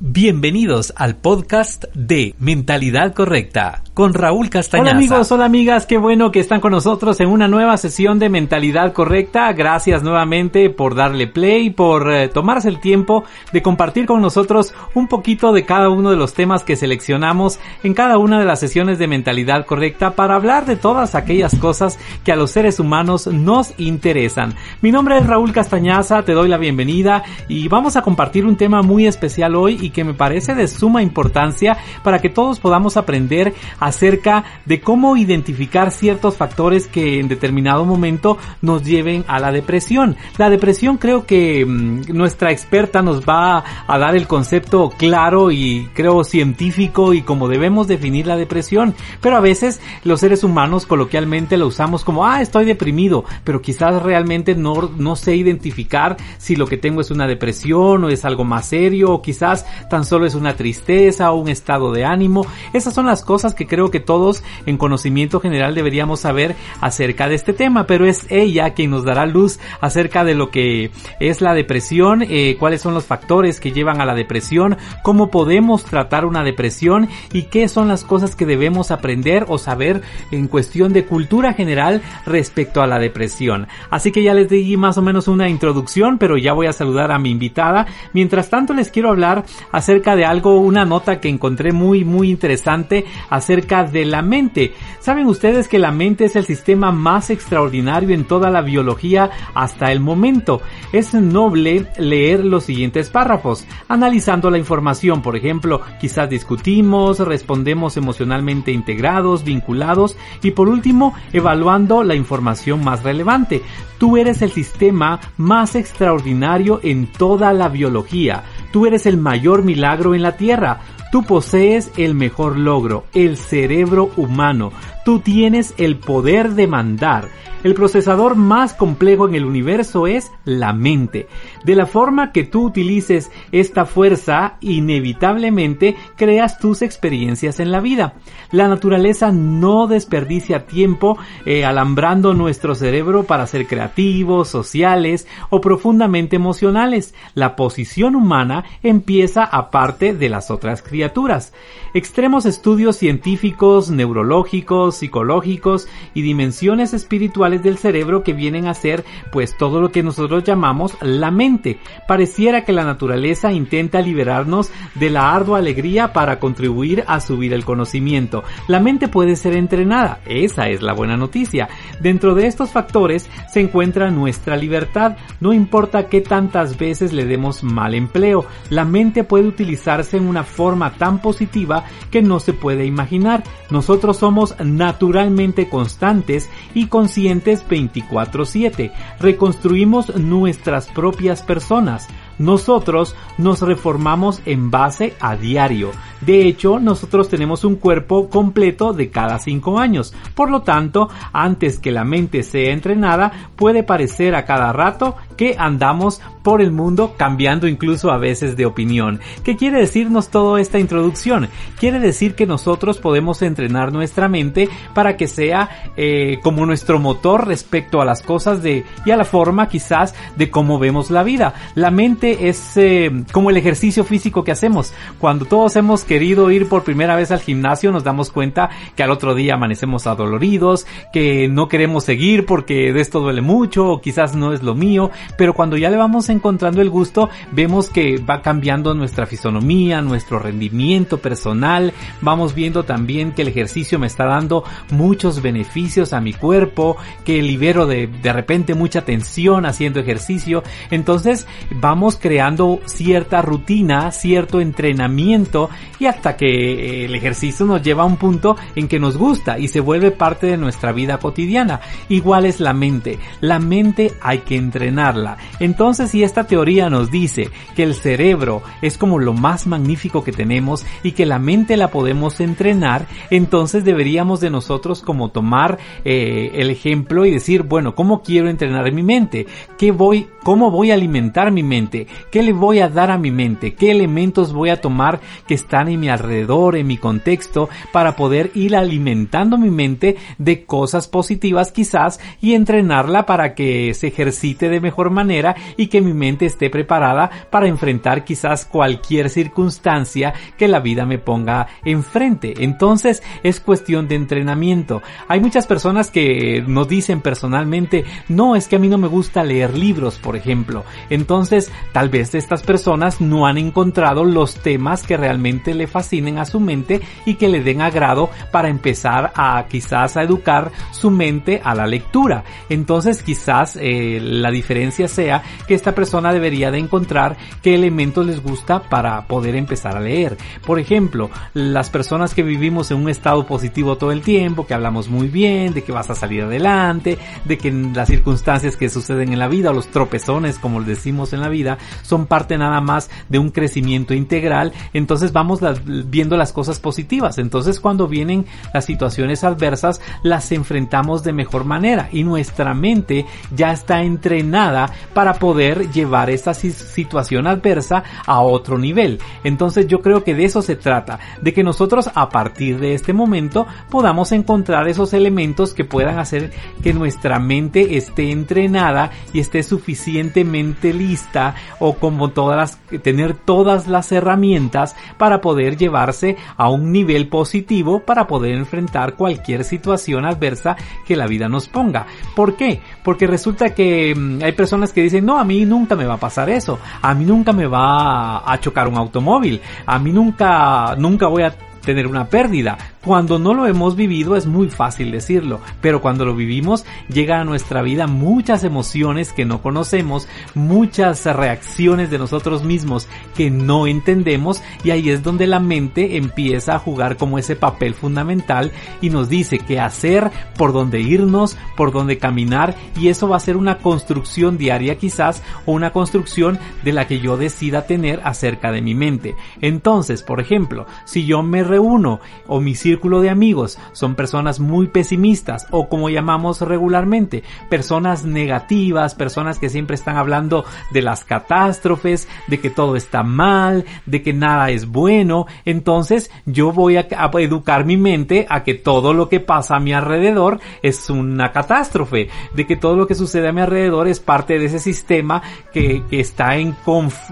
[0.00, 4.90] Bienvenidos al podcast de Mentalidad Correcta con Raúl Castañaza.
[4.90, 8.28] Hola amigos, hola amigas, qué bueno que están con nosotros en una nueva sesión de
[8.28, 9.52] Mentalidad Correcta.
[9.52, 15.06] Gracias nuevamente por darle play, por eh, tomarse el tiempo de compartir con nosotros un
[15.06, 18.98] poquito de cada uno de los temas que seleccionamos en cada una de las sesiones
[18.98, 23.78] de Mentalidad Correcta para hablar de todas aquellas cosas que a los seres humanos nos
[23.78, 24.54] interesan.
[24.82, 28.82] Mi nombre es Raúl Castañaza, te doy la bienvenida y vamos a compartir un tema
[28.82, 33.54] muy especial hoy y que me parece de suma importancia para que todos podamos aprender
[33.78, 40.16] acerca de cómo identificar ciertos factores que en determinado momento nos lleven a la depresión.
[40.38, 45.88] La depresión creo que mm, nuestra experta nos va a dar el concepto claro y
[45.94, 51.56] creo científico y cómo debemos definir la depresión, pero a veces los seres humanos coloquialmente
[51.56, 56.66] lo usamos como, ah, estoy deprimido, pero quizás realmente no, no sé identificar si lo
[56.66, 60.34] que tengo es una depresión o es algo más serio o quizás tan solo es
[60.34, 62.46] una tristeza o un estado de ánimo.
[62.72, 67.34] Esas son las cosas que creo que todos en conocimiento general deberíamos saber acerca de
[67.34, 71.54] este tema, pero es ella quien nos dará luz acerca de lo que es la
[71.54, 76.42] depresión, eh, cuáles son los factores que llevan a la depresión, cómo podemos tratar una
[76.42, 81.52] depresión y qué son las cosas que debemos aprender o saber en cuestión de cultura
[81.52, 83.68] general respecto a la depresión.
[83.90, 87.12] Así que ya les di más o menos una introducción, pero ya voy a saludar
[87.12, 87.86] a mi invitada.
[88.12, 93.04] Mientras tanto les quiero hablar acerca de algo, una nota que encontré muy muy interesante
[93.30, 94.72] acerca de la mente.
[95.00, 99.92] ¿Saben ustedes que la mente es el sistema más extraordinario en toda la biología hasta
[99.92, 100.62] el momento?
[100.92, 108.72] Es noble leer los siguientes párrafos, analizando la información, por ejemplo, quizás discutimos, respondemos emocionalmente
[108.72, 113.62] integrados, vinculados y por último, evaluando la información más relevante.
[113.98, 118.44] Tú eres el sistema más extraordinario en toda la biología.
[118.74, 120.80] Tú eres el mayor milagro en la Tierra.
[121.12, 124.72] Tú posees el mejor logro, el cerebro humano.
[125.04, 127.28] Tú tienes el poder de mandar.
[127.64, 131.28] El procesador más complejo en el universo es la mente.
[131.64, 138.16] De la forma que tú utilices esta fuerza, inevitablemente creas tus experiencias en la vida.
[138.50, 141.16] La naturaleza no desperdicia tiempo
[141.46, 147.14] eh, alambrando nuestro cerebro para ser creativos, sociales o profundamente emocionales.
[147.32, 151.54] La posición humana empieza aparte de las otras criaturas.
[151.94, 159.56] Extremos estudios científicos, neurológicos, psicológicos y dimensiones espirituales del cerebro que vienen a ser pues
[159.56, 161.78] todo lo que nosotros llamamos la mente.
[162.06, 167.64] Pareciera que la naturaleza intenta liberarnos de la ardua alegría para contribuir a subir el
[167.64, 168.44] conocimiento.
[168.68, 171.68] La mente puede ser entrenada, esa es la buena noticia.
[172.00, 177.62] Dentro de estos factores se encuentra nuestra libertad, no importa qué tantas veces le demos
[177.62, 182.86] mal empleo, la mente puede utilizarse en una forma tan positiva que no se puede
[182.86, 183.44] imaginar.
[183.70, 188.92] Nosotros somos naturalmente constantes y conscientes 24/7.
[189.18, 192.06] Reconstruimos nuestras propias personas.
[192.38, 195.92] Nosotros nos reformamos en base a diario.
[196.20, 200.12] De hecho, nosotros tenemos un cuerpo completo de cada 5 años.
[200.34, 205.54] Por lo tanto, antes que la mente sea entrenada, puede parecer a cada rato que
[205.58, 209.18] andamos por el mundo cambiando incluso a veces de opinión.
[209.42, 211.48] ¿Qué quiere decirnos toda esta introducción?
[211.80, 217.48] Quiere decir que nosotros podemos entrenar nuestra mente para que sea eh, como nuestro motor
[217.48, 221.54] respecto a las cosas de y a la forma quizás de cómo vemos la vida.
[221.74, 224.92] La mente es eh, como el ejercicio físico que hacemos.
[225.18, 229.10] Cuando todos hemos querido ir por primera vez al gimnasio nos damos cuenta que al
[229.10, 234.36] otro día amanecemos adoloridos, que no queremos seguir porque de esto duele mucho o quizás
[234.36, 238.42] no es lo mío, pero cuando ya le vamos encontrando el gusto vemos que va
[238.42, 244.64] cambiando nuestra fisonomía, nuestro rendimiento personal, vamos viendo también que el ejercicio me está dando
[244.90, 251.46] muchos beneficios a mi cuerpo, que libero de, de repente mucha tensión haciendo ejercicio, entonces
[251.70, 258.16] vamos creando cierta rutina, cierto entrenamiento y hasta que el ejercicio nos lleva a un
[258.16, 261.80] punto en que nos gusta y se vuelve parte de nuestra vida cotidiana.
[262.08, 263.18] Igual es la mente.
[263.40, 265.36] La mente hay que entrenarla.
[265.60, 270.32] Entonces si esta teoría nos dice que el cerebro es como lo más magnífico que
[270.32, 276.52] tenemos y que la mente la podemos entrenar, entonces deberíamos de nosotros como tomar eh,
[276.54, 279.46] el ejemplo y decir, bueno, ¿cómo quiero entrenar mi mente?
[279.78, 282.06] ¿Qué voy, cómo voy a alimentar mi mente?
[282.30, 283.74] ¿Qué le voy a dar a mi mente?
[283.74, 288.50] ¿Qué elementos voy a tomar que están en mi alrededor, en mi contexto, para poder
[288.54, 294.80] ir alimentando mi mente de cosas positivas quizás y entrenarla para que se ejercite de
[294.80, 300.80] mejor manera y que mi mente esté preparada para enfrentar quizás cualquier circunstancia que la
[300.80, 302.54] vida me ponga enfrente.
[302.58, 305.02] Entonces es cuestión de entrenamiento.
[305.28, 309.42] Hay muchas personas que nos dicen personalmente, no, es que a mí no me gusta
[309.42, 310.84] leer libros, por ejemplo.
[311.10, 316.44] Entonces, tal vez estas personas no han encontrado los temas que realmente le fascinen a
[316.44, 321.60] su mente y que le den agrado para empezar a quizás a educar su mente
[321.62, 322.44] a la lectura.
[322.68, 328.42] Entonces, quizás eh, la diferencia sea que esta persona debería de encontrar qué elementos les
[328.42, 330.36] gusta para poder empezar a leer.
[330.66, 335.08] Por ejemplo, las personas que vivimos en un estado positivo todo el tiempo, que hablamos
[335.08, 339.38] muy bien, de que vas a salir adelante, de que las circunstancias que suceden en
[339.38, 343.50] la vida, los tropezones, como decimos en la vida, son parte nada más de un
[343.50, 347.38] crecimiento integral, entonces vamos viendo las cosas positivas.
[347.38, 353.72] Entonces cuando vienen las situaciones adversas, las enfrentamos de mejor manera y nuestra mente ya
[353.72, 359.20] está entrenada para poder llevar esta situación adversa a otro nivel.
[359.44, 363.12] Entonces yo creo que de eso se trata, de que nosotros a partir de este
[363.12, 366.52] momento podamos encontrar esos elementos que puedan hacer
[366.82, 373.86] que nuestra mente esté entrenada y esté suficientemente lista o como todas las, tener todas
[373.86, 380.76] las herramientas para poder llevarse a un nivel positivo para poder enfrentar cualquier situación adversa
[381.06, 382.06] que la vida nos ponga.
[382.34, 382.80] ¿Por qué?
[383.02, 386.18] Porque resulta que mm, hay personas que dicen, no, a mí nunca me va a
[386.18, 391.26] pasar eso, a mí nunca me va a chocar un automóvil, a mí nunca, nunca
[391.26, 391.52] voy a
[391.84, 392.78] tener una pérdida.
[393.04, 397.44] Cuando no lo hemos vivido es muy fácil decirlo, pero cuando lo vivimos llega a
[397.44, 403.06] nuestra vida muchas emociones que no conocemos, muchas reacciones de nosotros mismos
[403.36, 407.92] que no entendemos y ahí es donde la mente empieza a jugar como ese papel
[407.92, 408.72] fundamental
[409.02, 413.40] y nos dice qué hacer, por dónde irnos, por dónde caminar y eso va a
[413.40, 418.72] ser una construcción diaria quizás o una construcción de la que yo decida tener acerca
[418.72, 419.34] de mi mente.
[419.60, 424.86] Entonces, por ejemplo, si yo me reúno o mi círculo de amigos son personas muy
[424.86, 432.28] pesimistas o como llamamos regularmente, personas negativas, personas que siempre están hablando de las catástrofes,
[432.46, 437.08] de que todo está mal, de que nada es bueno, entonces yo voy a,
[437.40, 442.28] educar mi mente a que todo lo que pasa a mi alrededor es una catástrofe,
[442.54, 445.42] de que todo lo que sucede a mi alrededor es parte de ese sistema
[445.72, 446.76] que, está en,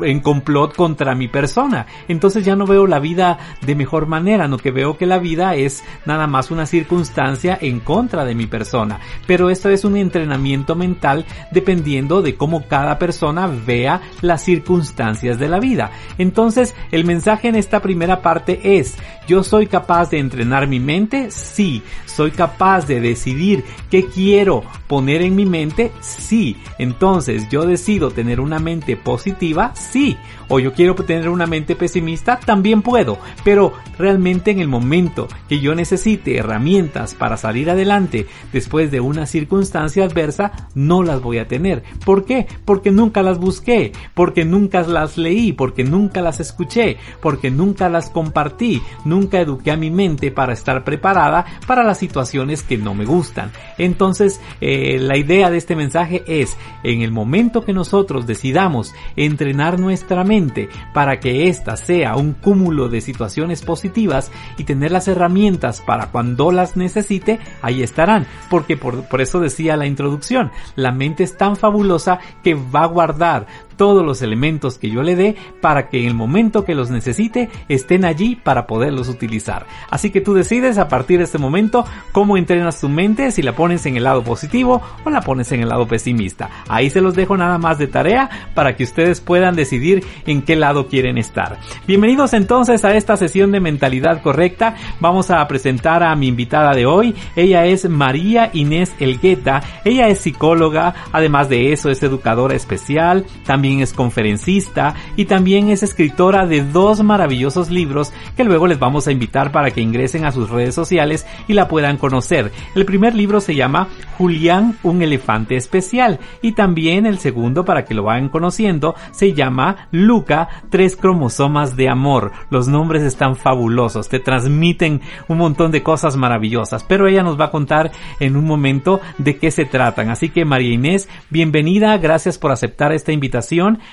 [0.03, 1.87] en complot contra mi persona.
[2.08, 5.51] Entonces ya no veo la vida de mejor manera, no que veo que la vida
[5.54, 9.00] es nada más una circunstancia en contra de mi persona.
[9.26, 15.49] Pero esto es un entrenamiento mental dependiendo de cómo cada persona vea las circunstancias de
[15.49, 15.90] la vida.
[16.19, 18.96] Entonces, el mensaje en esta primera parte es,
[19.26, 21.30] ¿yo soy capaz de entrenar mi mente?
[21.30, 21.82] Sí.
[22.06, 25.92] ¿Soy capaz de decidir qué quiero poner en mi mente?
[26.00, 26.56] Sí.
[26.78, 29.74] Entonces, ¿yo decido tener una mente positiva?
[29.74, 30.16] Sí.
[30.48, 32.38] ¿O yo quiero tener una mente pesimista?
[32.38, 33.19] También puedo.
[33.44, 39.24] Pero realmente en el momento que yo necesite herramientas para salir adelante después de una
[39.24, 41.82] circunstancia adversa, no las voy a tener.
[42.05, 42.46] ¿Por qué?
[42.64, 48.10] Porque nunca las busqué, porque nunca las leí, porque nunca las escuché, porque nunca las
[48.10, 53.04] compartí, nunca eduqué a mi mente para estar preparada para las situaciones que no me
[53.04, 53.52] gustan.
[53.76, 59.78] Entonces, eh, la idea de este mensaje es, en el momento que nosotros decidamos entrenar
[59.78, 65.82] nuestra mente para que ésta sea un cúmulo de situaciones positivas y tener las herramientas
[65.82, 68.26] para cuando las necesite, ahí estarán.
[68.48, 72.86] Porque por, por eso decía la introducción, la mente es tan fabulosa que va a
[72.86, 73.46] guardar
[73.82, 77.51] todos los elementos que yo le dé para que en el momento que los necesite
[77.69, 79.67] estén allí para poderlos utilizar.
[79.91, 83.56] Así que tú decides a partir de este momento cómo entrenas tu mente, si la
[83.56, 86.48] pones en el lado positivo o la pones en el lado pesimista.
[86.69, 90.55] Ahí se los dejo nada más de tarea para que ustedes puedan decidir en qué
[90.55, 91.58] lado quieren estar.
[91.84, 94.77] Bienvenidos entonces a esta sesión de mentalidad correcta.
[95.01, 97.17] Vamos a presentar a mi invitada de hoy.
[97.34, 99.60] Ella es María Inés Elgueta.
[99.84, 105.82] Ella es psicóloga, además de eso es educadora especial, también es conferencista y también es
[105.82, 110.32] escritora de dos maravillosos libros que luego les vamos a invitar para que ingresen a
[110.32, 112.52] sus redes sociales y la puedan conocer.
[112.74, 113.88] El primer libro se llama
[114.19, 119.88] Julián, un elefante especial y también el segundo para que lo vayan conociendo se llama
[119.91, 122.32] Luca, tres cromosomas de amor.
[122.50, 127.46] Los nombres están fabulosos, te transmiten un montón de cosas maravillosas, pero ella nos va
[127.46, 130.10] a contar en un momento de qué se tratan.
[130.10, 133.52] Así que María Inés, bienvenida, gracias por aceptar esta invitación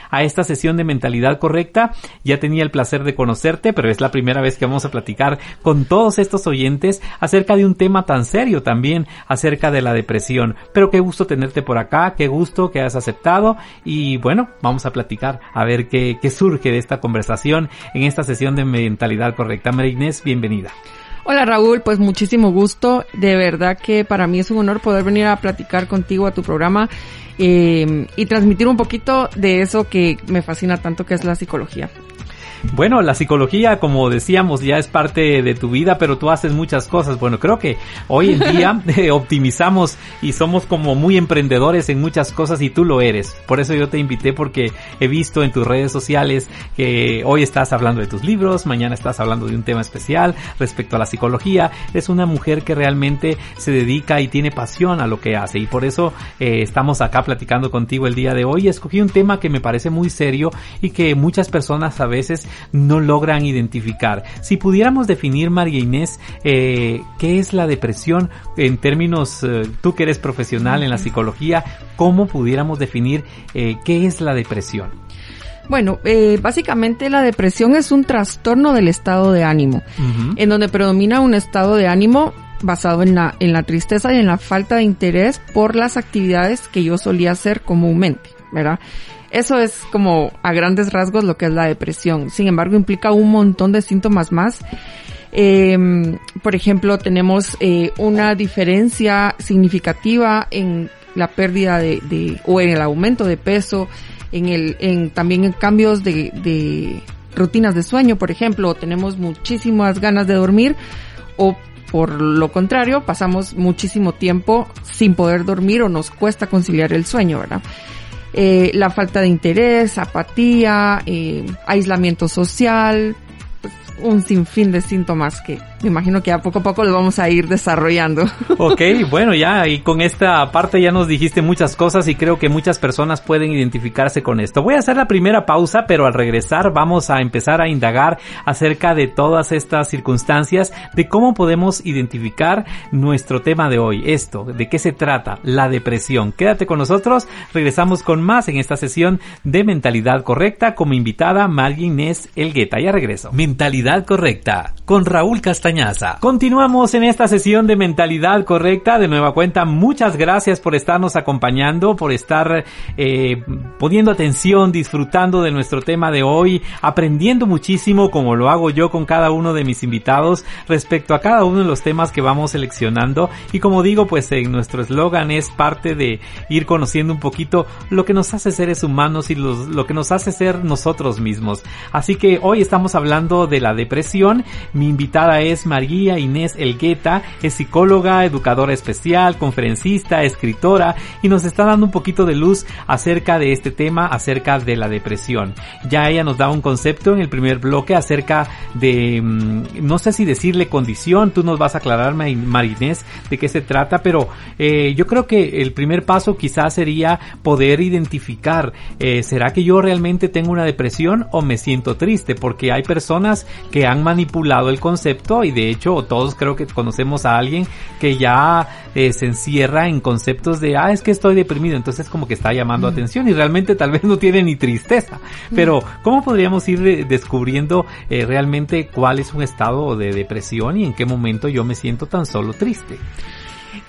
[0.10, 1.92] a esta sesión de mentalidad correcta.
[2.24, 5.40] Ya tenía el placer de conocerte, pero es la primera vez que vamos a platicar
[5.62, 10.56] con todos estos oyentes acerca de un tema tan serio también, acerca de la depresión.
[10.74, 14.94] Pero qué gusto tenerte por acá, qué gusto que has aceptado y bueno, vamos a
[14.94, 19.72] platicar a ver qué, qué surge de esta conversación en esta sesión de mentalidad correcta.
[19.72, 20.72] María Inés, bienvenida.
[21.26, 23.06] Hola Raúl, pues muchísimo gusto.
[23.14, 26.42] De verdad que para mí es un honor poder venir a platicar contigo a tu
[26.42, 26.90] programa
[27.40, 31.90] eh, y transmitir un poquito de eso que me fascina tanto que es la psicología.
[32.74, 36.88] Bueno, la psicología, como decíamos, ya es parte de tu vida, pero tú haces muchas
[36.88, 37.20] cosas.
[37.20, 42.32] Bueno, creo que hoy en día eh, optimizamos y somos como muy emprendedores en muchas
[42.34, 43.36] cosas y tú lo eres.
[43.48, 47.72] Por eso yo te invité porque he visto en tus redes sociales que hoy estás
[47.72, 51.72] hablando de tus libros, mañana estás hablando de un tema especial respecto a la psicología.
[51.94, 55.68] Es una mujer que realmente se dedica y tiene pasión a lo que hace y
[55.68, 58.68] por eso eh, estamos acá platicando contigo el día de hoy.
[58.68, 60.52] Escogí un tema que me parece muy serio
[60.82, 64.24] y que muchas personas a veces no logran identificar.
[64.42, 70.04] Si pudiéramos definir, María Inés, eh, qué es la depresión en términos, eh, tú que
[70.04, 71.64] eres profesional en la psicología,
[71.96, 74.90] ¿cómo pudiéramos definir eh, qué es la depresión?
[75.68, 76.00] Bueno,
[76.42, 79.84] básicamente la depresión es un trastorno del estado de ánimo,
[80.36, 84.26] en donde predomina un estado de ánimo basado en la, en la tristeza y en
[84.26, 88.80] la falta de interés por las actividades que yo solía hacer comúnmente, ¿verdad?
[89.32, 92.30] Eso es como a grandes rasgos lo que es la depresión.
[92.30, 94.60] Sin embargo, implica un montón de síntomas más.
[95.32, 95.78] Eh,
[96.42, 102.82] por ejemplo, tenemos eh, una diferencia significativa en la pérdida de, de, o en el
[102.82, 103.88] aumento de peso,
[104.32, 107.02] en el, en, también en cambios de, de
[107.36, 110.76] rutinas de sueño, por ejemplo, tenemos muchísimas ganas de dormir
[111.38, 111.56] o
[111.92, 117.40] por lo contrario, pasamos muchísimo tiempo sin poder dormir o nos cuesta conciliar el sueño,
[117.40, 117.62] ¿verdad?
[118.34, 123.16] Eh, la falta de interés, apatía, eh, aislamiento social,
[123.62, 127.20] pues, un sinfín de síntomas que me imagino que a poco a poco lo vamos
[127.20, 128.26] a ir desarrollando.
[128.62, 132.50] Ok, bueno, ya, y con esta parte ya nos dijiste muchas cosas y creo que
[132.50, 134.62] muchas personas pueden identificarse con esto.
[134.62, 138.96] Voy a hacer la primera pausa, pero al regresar vamos a empezar a indagar acerca
[138.96, 144.78] de todas estas circunstancias, de cómo podemos identificar nuestro tema de hoy, esto, de qué
[144.78, 146.34] se trata, la depresión.
[146.34, 151.88] Quédate con nosotros, regresamos con más en esta sesión de Mentalidad Correcta como invitada María
[151.88, 152.78] Inés Elgueta.
[152.82, 153.32] Ya regreso.
[153.32, 155.69] Mentalidad Correcta con Raúl Castañeda
[156.20, 158.98] Continuamos en esta sesión de mentalidad correcta.
[158.98, 162.66] De nueva cuenta, muchas gracias por estarnos acompañando, por estar
[162.98, 163.44] eh,
[163.78, 169.06] poniendo atención, disfrutando de nuestro tema de hoy, aprendiendo muchísimo como lo hago yo con
[169.06, 173.30] cada uno de mis invitados respecto a cada uno de los temas que vamos seleccionando.
[173.52, 178.06] Y como digo, pues en nuestro eslogan es parte de ir conociendo un poquito lo
[178.06, 181.62] que nos hace seres humanos y lo que nos hace ser nosotros mismos.
[181.92, 184.44] Así que hoy estamos hablando de la depresión.
[184.74, 191.66] Mi invitada es María Inés Elgueta, es psicóloga, educadora especial, conferencista, escritora y nos está
[191.66, 195.54] dando un poquito de luz acerca de este tema, acerca de la depresión.
[195.90, 200.12] Ya ella nos da un concepto en el primer bloque acerca de, mm, no sé
[200.12, 204.30] si decirle condición, tú nos vas a aclarar, María Inés, de qué se trata, pero
[204.58, 209.82] eh, yo creo que el primer paso quizás sería poder identificar, eh, ¿será que yo
[209.82, 212.36] realmente tengo una depresión o me siento triste?
[212.36, 217.38] Porque hay personas que han manipulado el concepto de hecho todos creo que conocemos a
[217.38, 217.68] alguien
[218.00, 222.28] que ya eh, se encierra en conceptos de, ah, es que estoy deprimido, entonces como
[222.28, 225.20] que está llamando atención y realmente tal vez no tiene ni tristeza.
[225.54, 230.94] Pero, ¿cómo podríamos ir descubriendo eh, realmente cuál es un estado de depresión y en
[230.94, 232.98] qué momento yo me siento tan solo triste?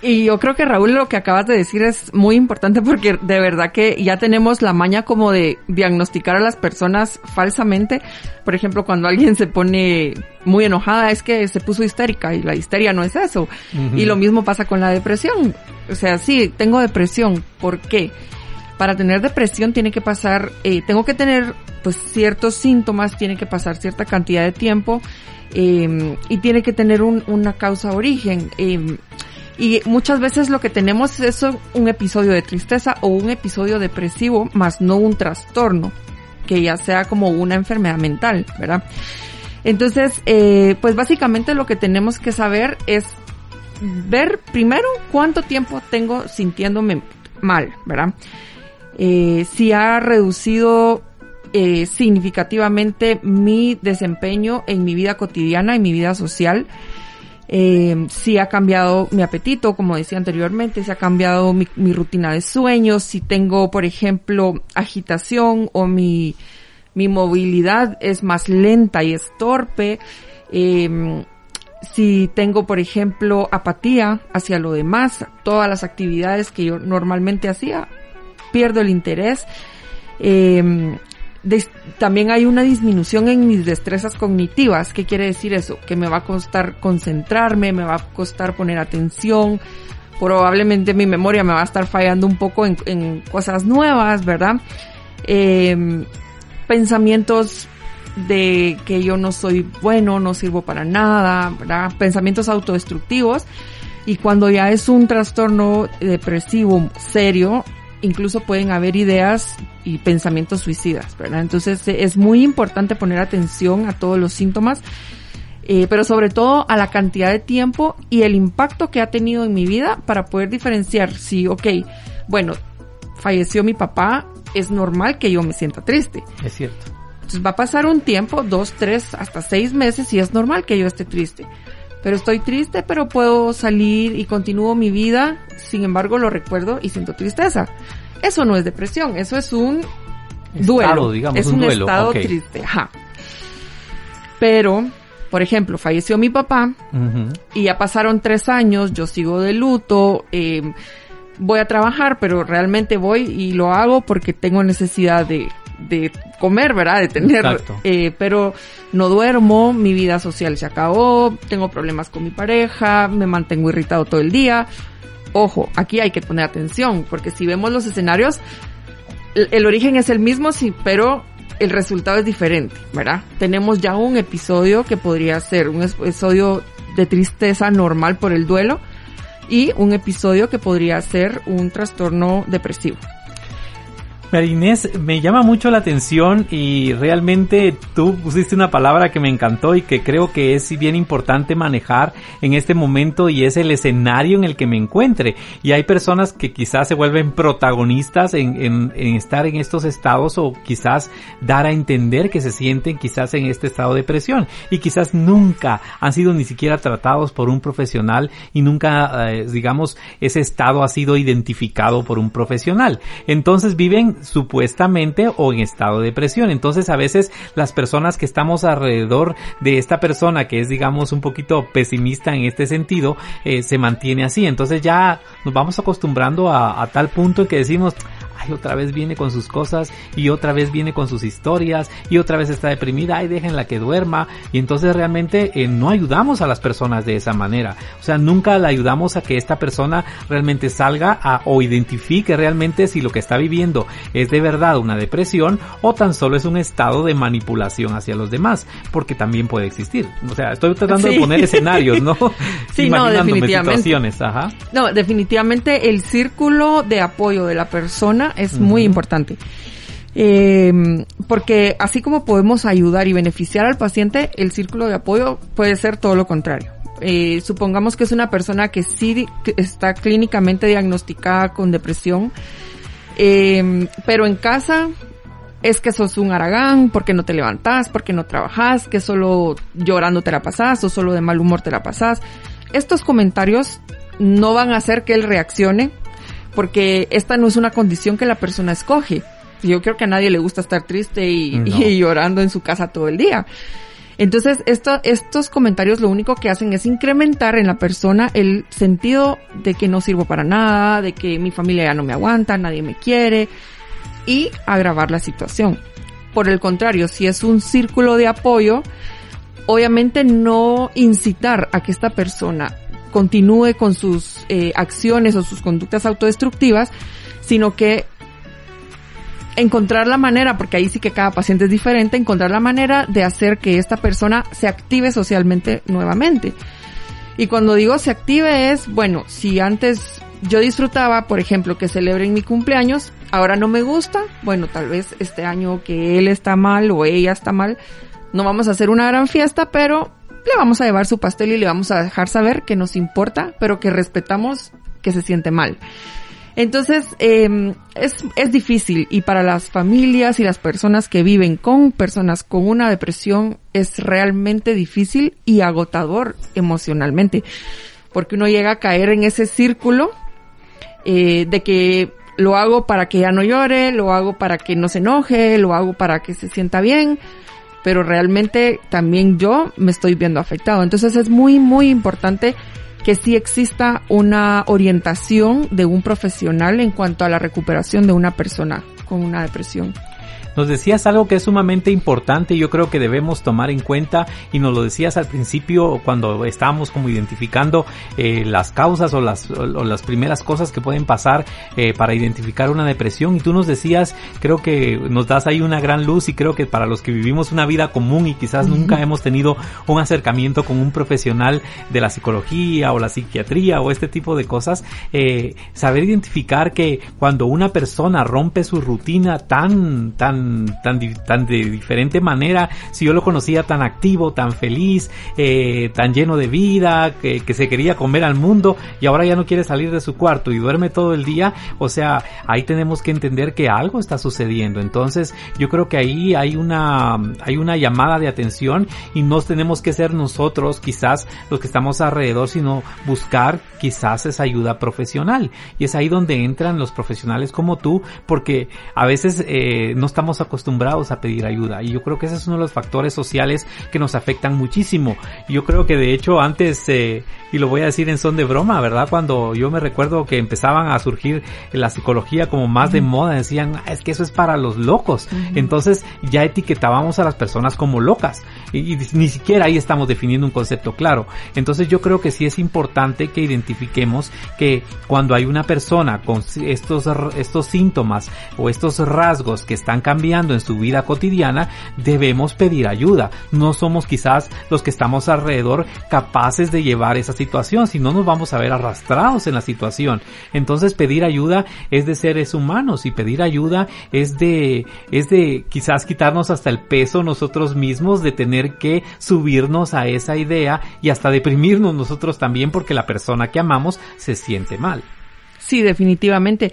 [0.03, 3.39] Y yo creo que Raúl lo que acabas de decir es muy importante porque de
[3.39, 8.01] verdad que ya tenemos la maña como de diagnosticar a las personas falsamente.
[8.45, 10.15] Por ejemplo, cuando alguien se pone
[10.47, 13.47] muy enojada es que se puso histérica y la histeria no es eso.
[13.95, 15.55] Y lo mismo pasa con la depresión.
[15.91, 17.45] O sea, sí, tengo depresión.
[17.61, 18.11] ¿Por qué?
[18.79, 23.45] Para tener depresión tiene que pasar, eh, tengo que tener pues ciertos síntomas, tiene que
[23.45, 25.03] pasar cierta cantidad de tiempo
[25.53, 28.51] eh, y tiene que tener un, una causa origen.
[28.57, 28.97] Eh,
[29.61, 34.49] y muchas veces lo que tenemos es un episodio de tristeza o un episodio depresivo,
[34.55, 35.93] más no un trastorno,
[36.47, 38.85] que ya sea como una enfermedad mental, ¿verdad?
[39.63, 43.05] Entonces, eh, pues básicamente lo que tenemos que saber es
[44.09, 47.03] ver primero cuánto tiempo tengo sintiéndome
[47.43, 48.15] mal, ¿verdad?
[48.97, 51.03] Eh, si ha reducido
[51.53, 56.67] eh, significativamente mi desempeño en mi vida cotidiana, en mi vida social,
[57.53, 62.43] eh, si ha cambiado mi apetito, como decía anteriormente, si ha cambiado mi, rutina de
[62.43, 66.37] sueños, si tengo, por ejemplo, agitación o mi,
[66.95, 69.99] mi movilidad es más lenta y es torpe,
[70.53, 71.25] eh,
[71.93, 77.89] si tengo, por ejemplo, apatía hacia lo demás, todas las actividades que yo normalmente hacía,
[78.53, 79.45] pierdo el interés.
[80.21, 80.97] Eh,
[81.99, 84.93] también hay una disminución en mis destrezas cognitivas.
[84.93, 85.79] ¿Qué quiere decir eso?
[85.87, 89.61] Que me va a costar concentrarme, me va a costar poner atención,
[90.19, 94.57] probablemente mi memoria me va a estar fallando un poco en, cosas nuevas, ¿verdad?
[95.25, 96.05] Em,
[96.67, 97.69] pensamientos
[98.29, 101.93] de que yo no soy bueno, no sirvo para nada, ¿verdad?
[101.99, 103.47] Pensamientos autodestructivos.
[104.07, 107.65] Y cuando ya es un trastorno depresivo serio,
[108.03, 111.41] incluso pueden haber ideas y pensamientos suicidas, ¿verdad?
[111.41, 114.83] Entonces eh, es muy importante poner atención a todos los síntomas,
[115.63, 119.45] eh, pero sobre todo a la cantidad de tiempo y el impacto que ha tenido
[119.45, 121.67] en mi vida para poder diferenciar si, ok,
[122.29, 122.55] bueno,
[123.17, 126.25] falleció mi papá, es normal que yo me sienta triste.
[126.45, 126.87] Es cierto.
[127.15, 130.79] Entonces va a pasar un tiempo, dos, tres, hasta seis meses y es normal que
[130.79, 131.47] yo esté triste
[132.03, 136.89] pero estoy triste, pero puedo salir y continúo mi vida, sin embargo lo recuerdo y
[136.89, 137.69] siento tristeza.
[138.23, 139.81] Eso no es depresión, eso es un
[140.55, 142.91] duelo, digamos, es un, estado triste, ajá.
[144.39, 144.87] Pero,
[145.31, 146.73] por ejemplo, falleció mi papá
[147.55, 150.73] y ya pasaron tres años, yo sigo de luto, eh,
[151.39, 155.49] voy a trabajar, pero realmente voy y lo hago porque tengo necesidad de,
[155.89, 157.03] de comer, ¿verdad?
[157.03, 157.45] De tener,
[157.85, 158.55] eh, pero
[158.93, 164.05] no duermo, mi vida social se acabó, tengo problemas con mi pareja, me mantengo irritado
[164.05, 164.67] todo el día.
[165.33, 168.41] Ojo, aquí hay que poner atención, porque si vemos los escenarios,
[169.37, 171.23] el, origen es el mismo, sí, pero
[171.61, 173.23] el resultado es diferente, ¿verdad?
[173.39, 176.63] Tenemos ya un episodio que podría ser un episodio
[176.97, 178.81] de tristeza normal por el duelo
[179.49, 182.97] y un episodio que podría ser un trastorno depresivo.
[184.33, 189.75] Marinés, me llama mucho la atención y realmente tú pusiste una palabra que me encantó
[189.75, 194.39] y que creo que es bien importante manejar en este momento y es el escenario
[194.39, 195.35] en el que me encuentre.
[195.65, 201.11] Y hay personas que quizás se vuelven protagonistas en estar en estos estados o quizás
[201.41, 205.81] dar a entender que se sienten quizás en este estado de presión y quizás nunca
[205.99, 210.89] han sido ni siquiera tratados por un profesional y nunca, eh, digamos, ese estado ha
[210.89, 213.01] sido identificado por un profesional.
[213.27, 216.51] Entonces viven supuestamente o en estado de depresión.
[216.51, 221.21] Entonces a veces las personas que estamos alrededor de esta persona que es digamos un
[221.21, 224.47] poquito pesimista en este sentido eh, se mantiene así.
[224.47, 227.95] Entonces ya nos vamos acostumbrando a, a tal punto en que decimos
[228.53, 232.37] otra vez viene con sus cosas y otra vez viene con sus historias y otra
[232.37, 236.61] vez está deprimida, ay, déjenla que duerma y entonces realmente eh, no ayudamos a las
[236.61, 237.77] personas de esa manera.
[238.01, 242.87] O sea, nunca la ayudamos a que esta persona realmente salga a, o identifique realmente
[242.87, 246.57] si lo que está viviendo es de verdad una depresión o tan solo es un
[246.57, 250.09] estado de manipulación hacia los demás, porque también puede existir.
[250.29, 252.17] O sea, estoy tratando de poner escenarios, ¿no?
[252.73, 253.79] sí, no, definitivamente.
[253.79, 254.51] situaciones, ajá.
[254.73, 259.37] No, definitivamente el círculo de apoyo de la persona es muy importante.
[260.15, 260.73] Eh,
[261.29, 265.97] porque así como podemos ayudar y beneficiar al paciente, el círculo de apoyo puede ser
[265.97, 266.73] todo lo contrario.
[267.01, 269.27] Eh, supongamos que es una persona que sí
[269.57, 272.33] está clínicamente diagnosticada con depresión,
[273.17, 274.89] eh, pero en casa
[275.63, 280.23] es que sos un aragán, porque no te levantás, porque no trabajas, que solo llorando
[280.23, 282.21] te la pasás o solo de mal humor te la pasás.
[282.73, 283.81] Estos comentarios
[284.19, 285.91] no van a hacer que él reaccione
[286.55, 289.23] porque esta no es una condición que la persona escoge.
[289.63, 293.09] Yo creo que a nadie le gusta estar triste y, llorando en su casa todo
[293.09, 293.47] el día.
[294.19, 299.39] Entonces, esto, estos comentarios lo único que hacen es incrementar en la persona el sentido
[299.63, 302.83] de que no sirvo para nada, de que mi familia ya no me aguanta, nadie
[302.83, 303.49] me quiere
[304.27, 305.79] y agravar la situación.
[306.35, 308.83] Por el contrario, si es un círculo de apoyo,
[309.67, 312.77] obviamente no incitar a que esta persona
[313.11, 316.91] continúe con sus eh, acciones o sus conductas autodestructivas,
[317.41, 318.07] sino que
[319.57, 323.25] encontrar la manera, porque ahí sí que cada paciente es diferente, encontrar la manera de
[323.25, 326.55] hacer que esta persona se active socialmente nuevamente.
[327.37, 332.33] Y cuando digo se active es, bueno, si antes yo disfrutaba, por ejemplo, que celebren
[332.33, 336.91] mi cumpleaños, ahora no me gusta, bueno, tal vez este año que él está mal
[336.91, 337.79] o ella está mal,
[338.33, 340.11] no vamos a hacer una gran fiesta, pero
[340.45, 343.55] le vamos a llevar su pastel y le vamos a dejar saber que nos importa,
[343.59, 344.73] pero que respetamos
[345.03, 345.79] que se siente mal.
[346.57, 351.93] Entonces, eh, es, es difícil y para las familias y las personas que viven con
[351.93, 357.45] personas con una depresión es realmente difícil y agotador emocionalmente,
[358.13, 360.11] porque uno llega a caer en ese círculo
[361.05, 364.89] eh, de que lo hago para que ya no llore, lo hago para que no
[364.89, 367.19] se enoje, lo hago para que se sienta bien,
[367.83, 370.83] pero realmente también yo me estoy viendo afectado.
[370.83, 372.55] Entonces es muy, muy importante
[373.05, 378.33] que sí exista una orientación de un profesional en cuanto a la recuperación de una
[378.33, 379.95] persona con una depresión.
[380.57, 384.27] Nos decías algo que es sumamente importante y yo creo que debemos tomar en cuenta
[384.53, 387.87] y nos lo decías al principio cuando estábamos como identificando
[388.17, 391.45] eh, las causas o las, o las primeras cosas que pueden pasar
[391.77, 393.37] eh, para identificar una depresión.
[393.37, 396.67] Y tú nos decías, creo que nos das ahí una gran luz y creo que
[396.67, 400.79] para los que vivimos una vida común y quizás nunca hemos tenido un acercamiento con
[400.79, 406.05] un profesional de la psicología o la psiquiatría o este tipo de cosas, eh, saber
[406.05, 410.41] identificar que cuando una persona rompe su rutina tan, tan
[410.83, 416.15] tan, tan, de diferente manera, si yo lo conocía tan activo, tan feliz, eh, tan
[416.15, 419.65] lleno de vida, que, que, se quería comer al mundo y ahora ya no quiere
[419.65, 423.55] salir de su cuarto y duerme todo el día, o sea, ahí tenemos que entender
[423.55, 424.81] que algo está sucediendo.
[424.81, 429.83] Entonces, yo creo que ahí hay una, hay una llamada de atención y no tenemos
[429.83, 435.51] que ser nosotros quizás los que estamos alrededor, sino buscar quizás esa ayuda profesional.
[435.79, 440.30] Y es ahí donde entran los profesionales como tú, porque a veces eh, no estamos
[440.41, 443.67] acostumbrados a pedir ayuda y yo creo que ese es uno de los factores sociales
[443.91, 445.17] que nos afectan muchísimo.
[445.49, 448.45] Yo creo que de hecho antes, eh, y lo voy a decir en son de
[448.45, 449.09] broma, ¿verdad?
[449.09, 453.77] Cuando yo me recuerdo que empezaban a surgir la psicología como más de moda, decían,
[453.77, 455.29] ah, es que eso es para los locos.
[455.55, 460.47] Entonces ya etiquetábamos a las personas como locas y, y ni siquiera ahí estamos definiendo
[460.47, 461.27] un concepto claro.
[461.55, 466.43] Entonces yo creo que sí es importante que identifiquemos que cuando hay una persona con
[466.63, 472.87] estos, estos síntomas o estos rasgos que están cambiando, en su vida cotidiana, debemos pedir
[472.87, 473.31] ayuda.
[473.53, 478.27] No somos quizás los que estamos alrededor capaces de llevar esa situación, si no nos
[478.27, 480.21] vamos a ver arrastrados en la situación.
[480.53, 486.05] Entonces pedir ayuda es de seres humanos y pedir ayuda es de, es de quizás
[486.05, 491.31] quitarnos hasta el peso nosotros mismos de tener que subirnos a esa idea y hasta
[491.31, 495.03] deprimirnos nosotros también porque la persona que amamos se siente mal.
[495.59, 496.73] Sí, definitivamente.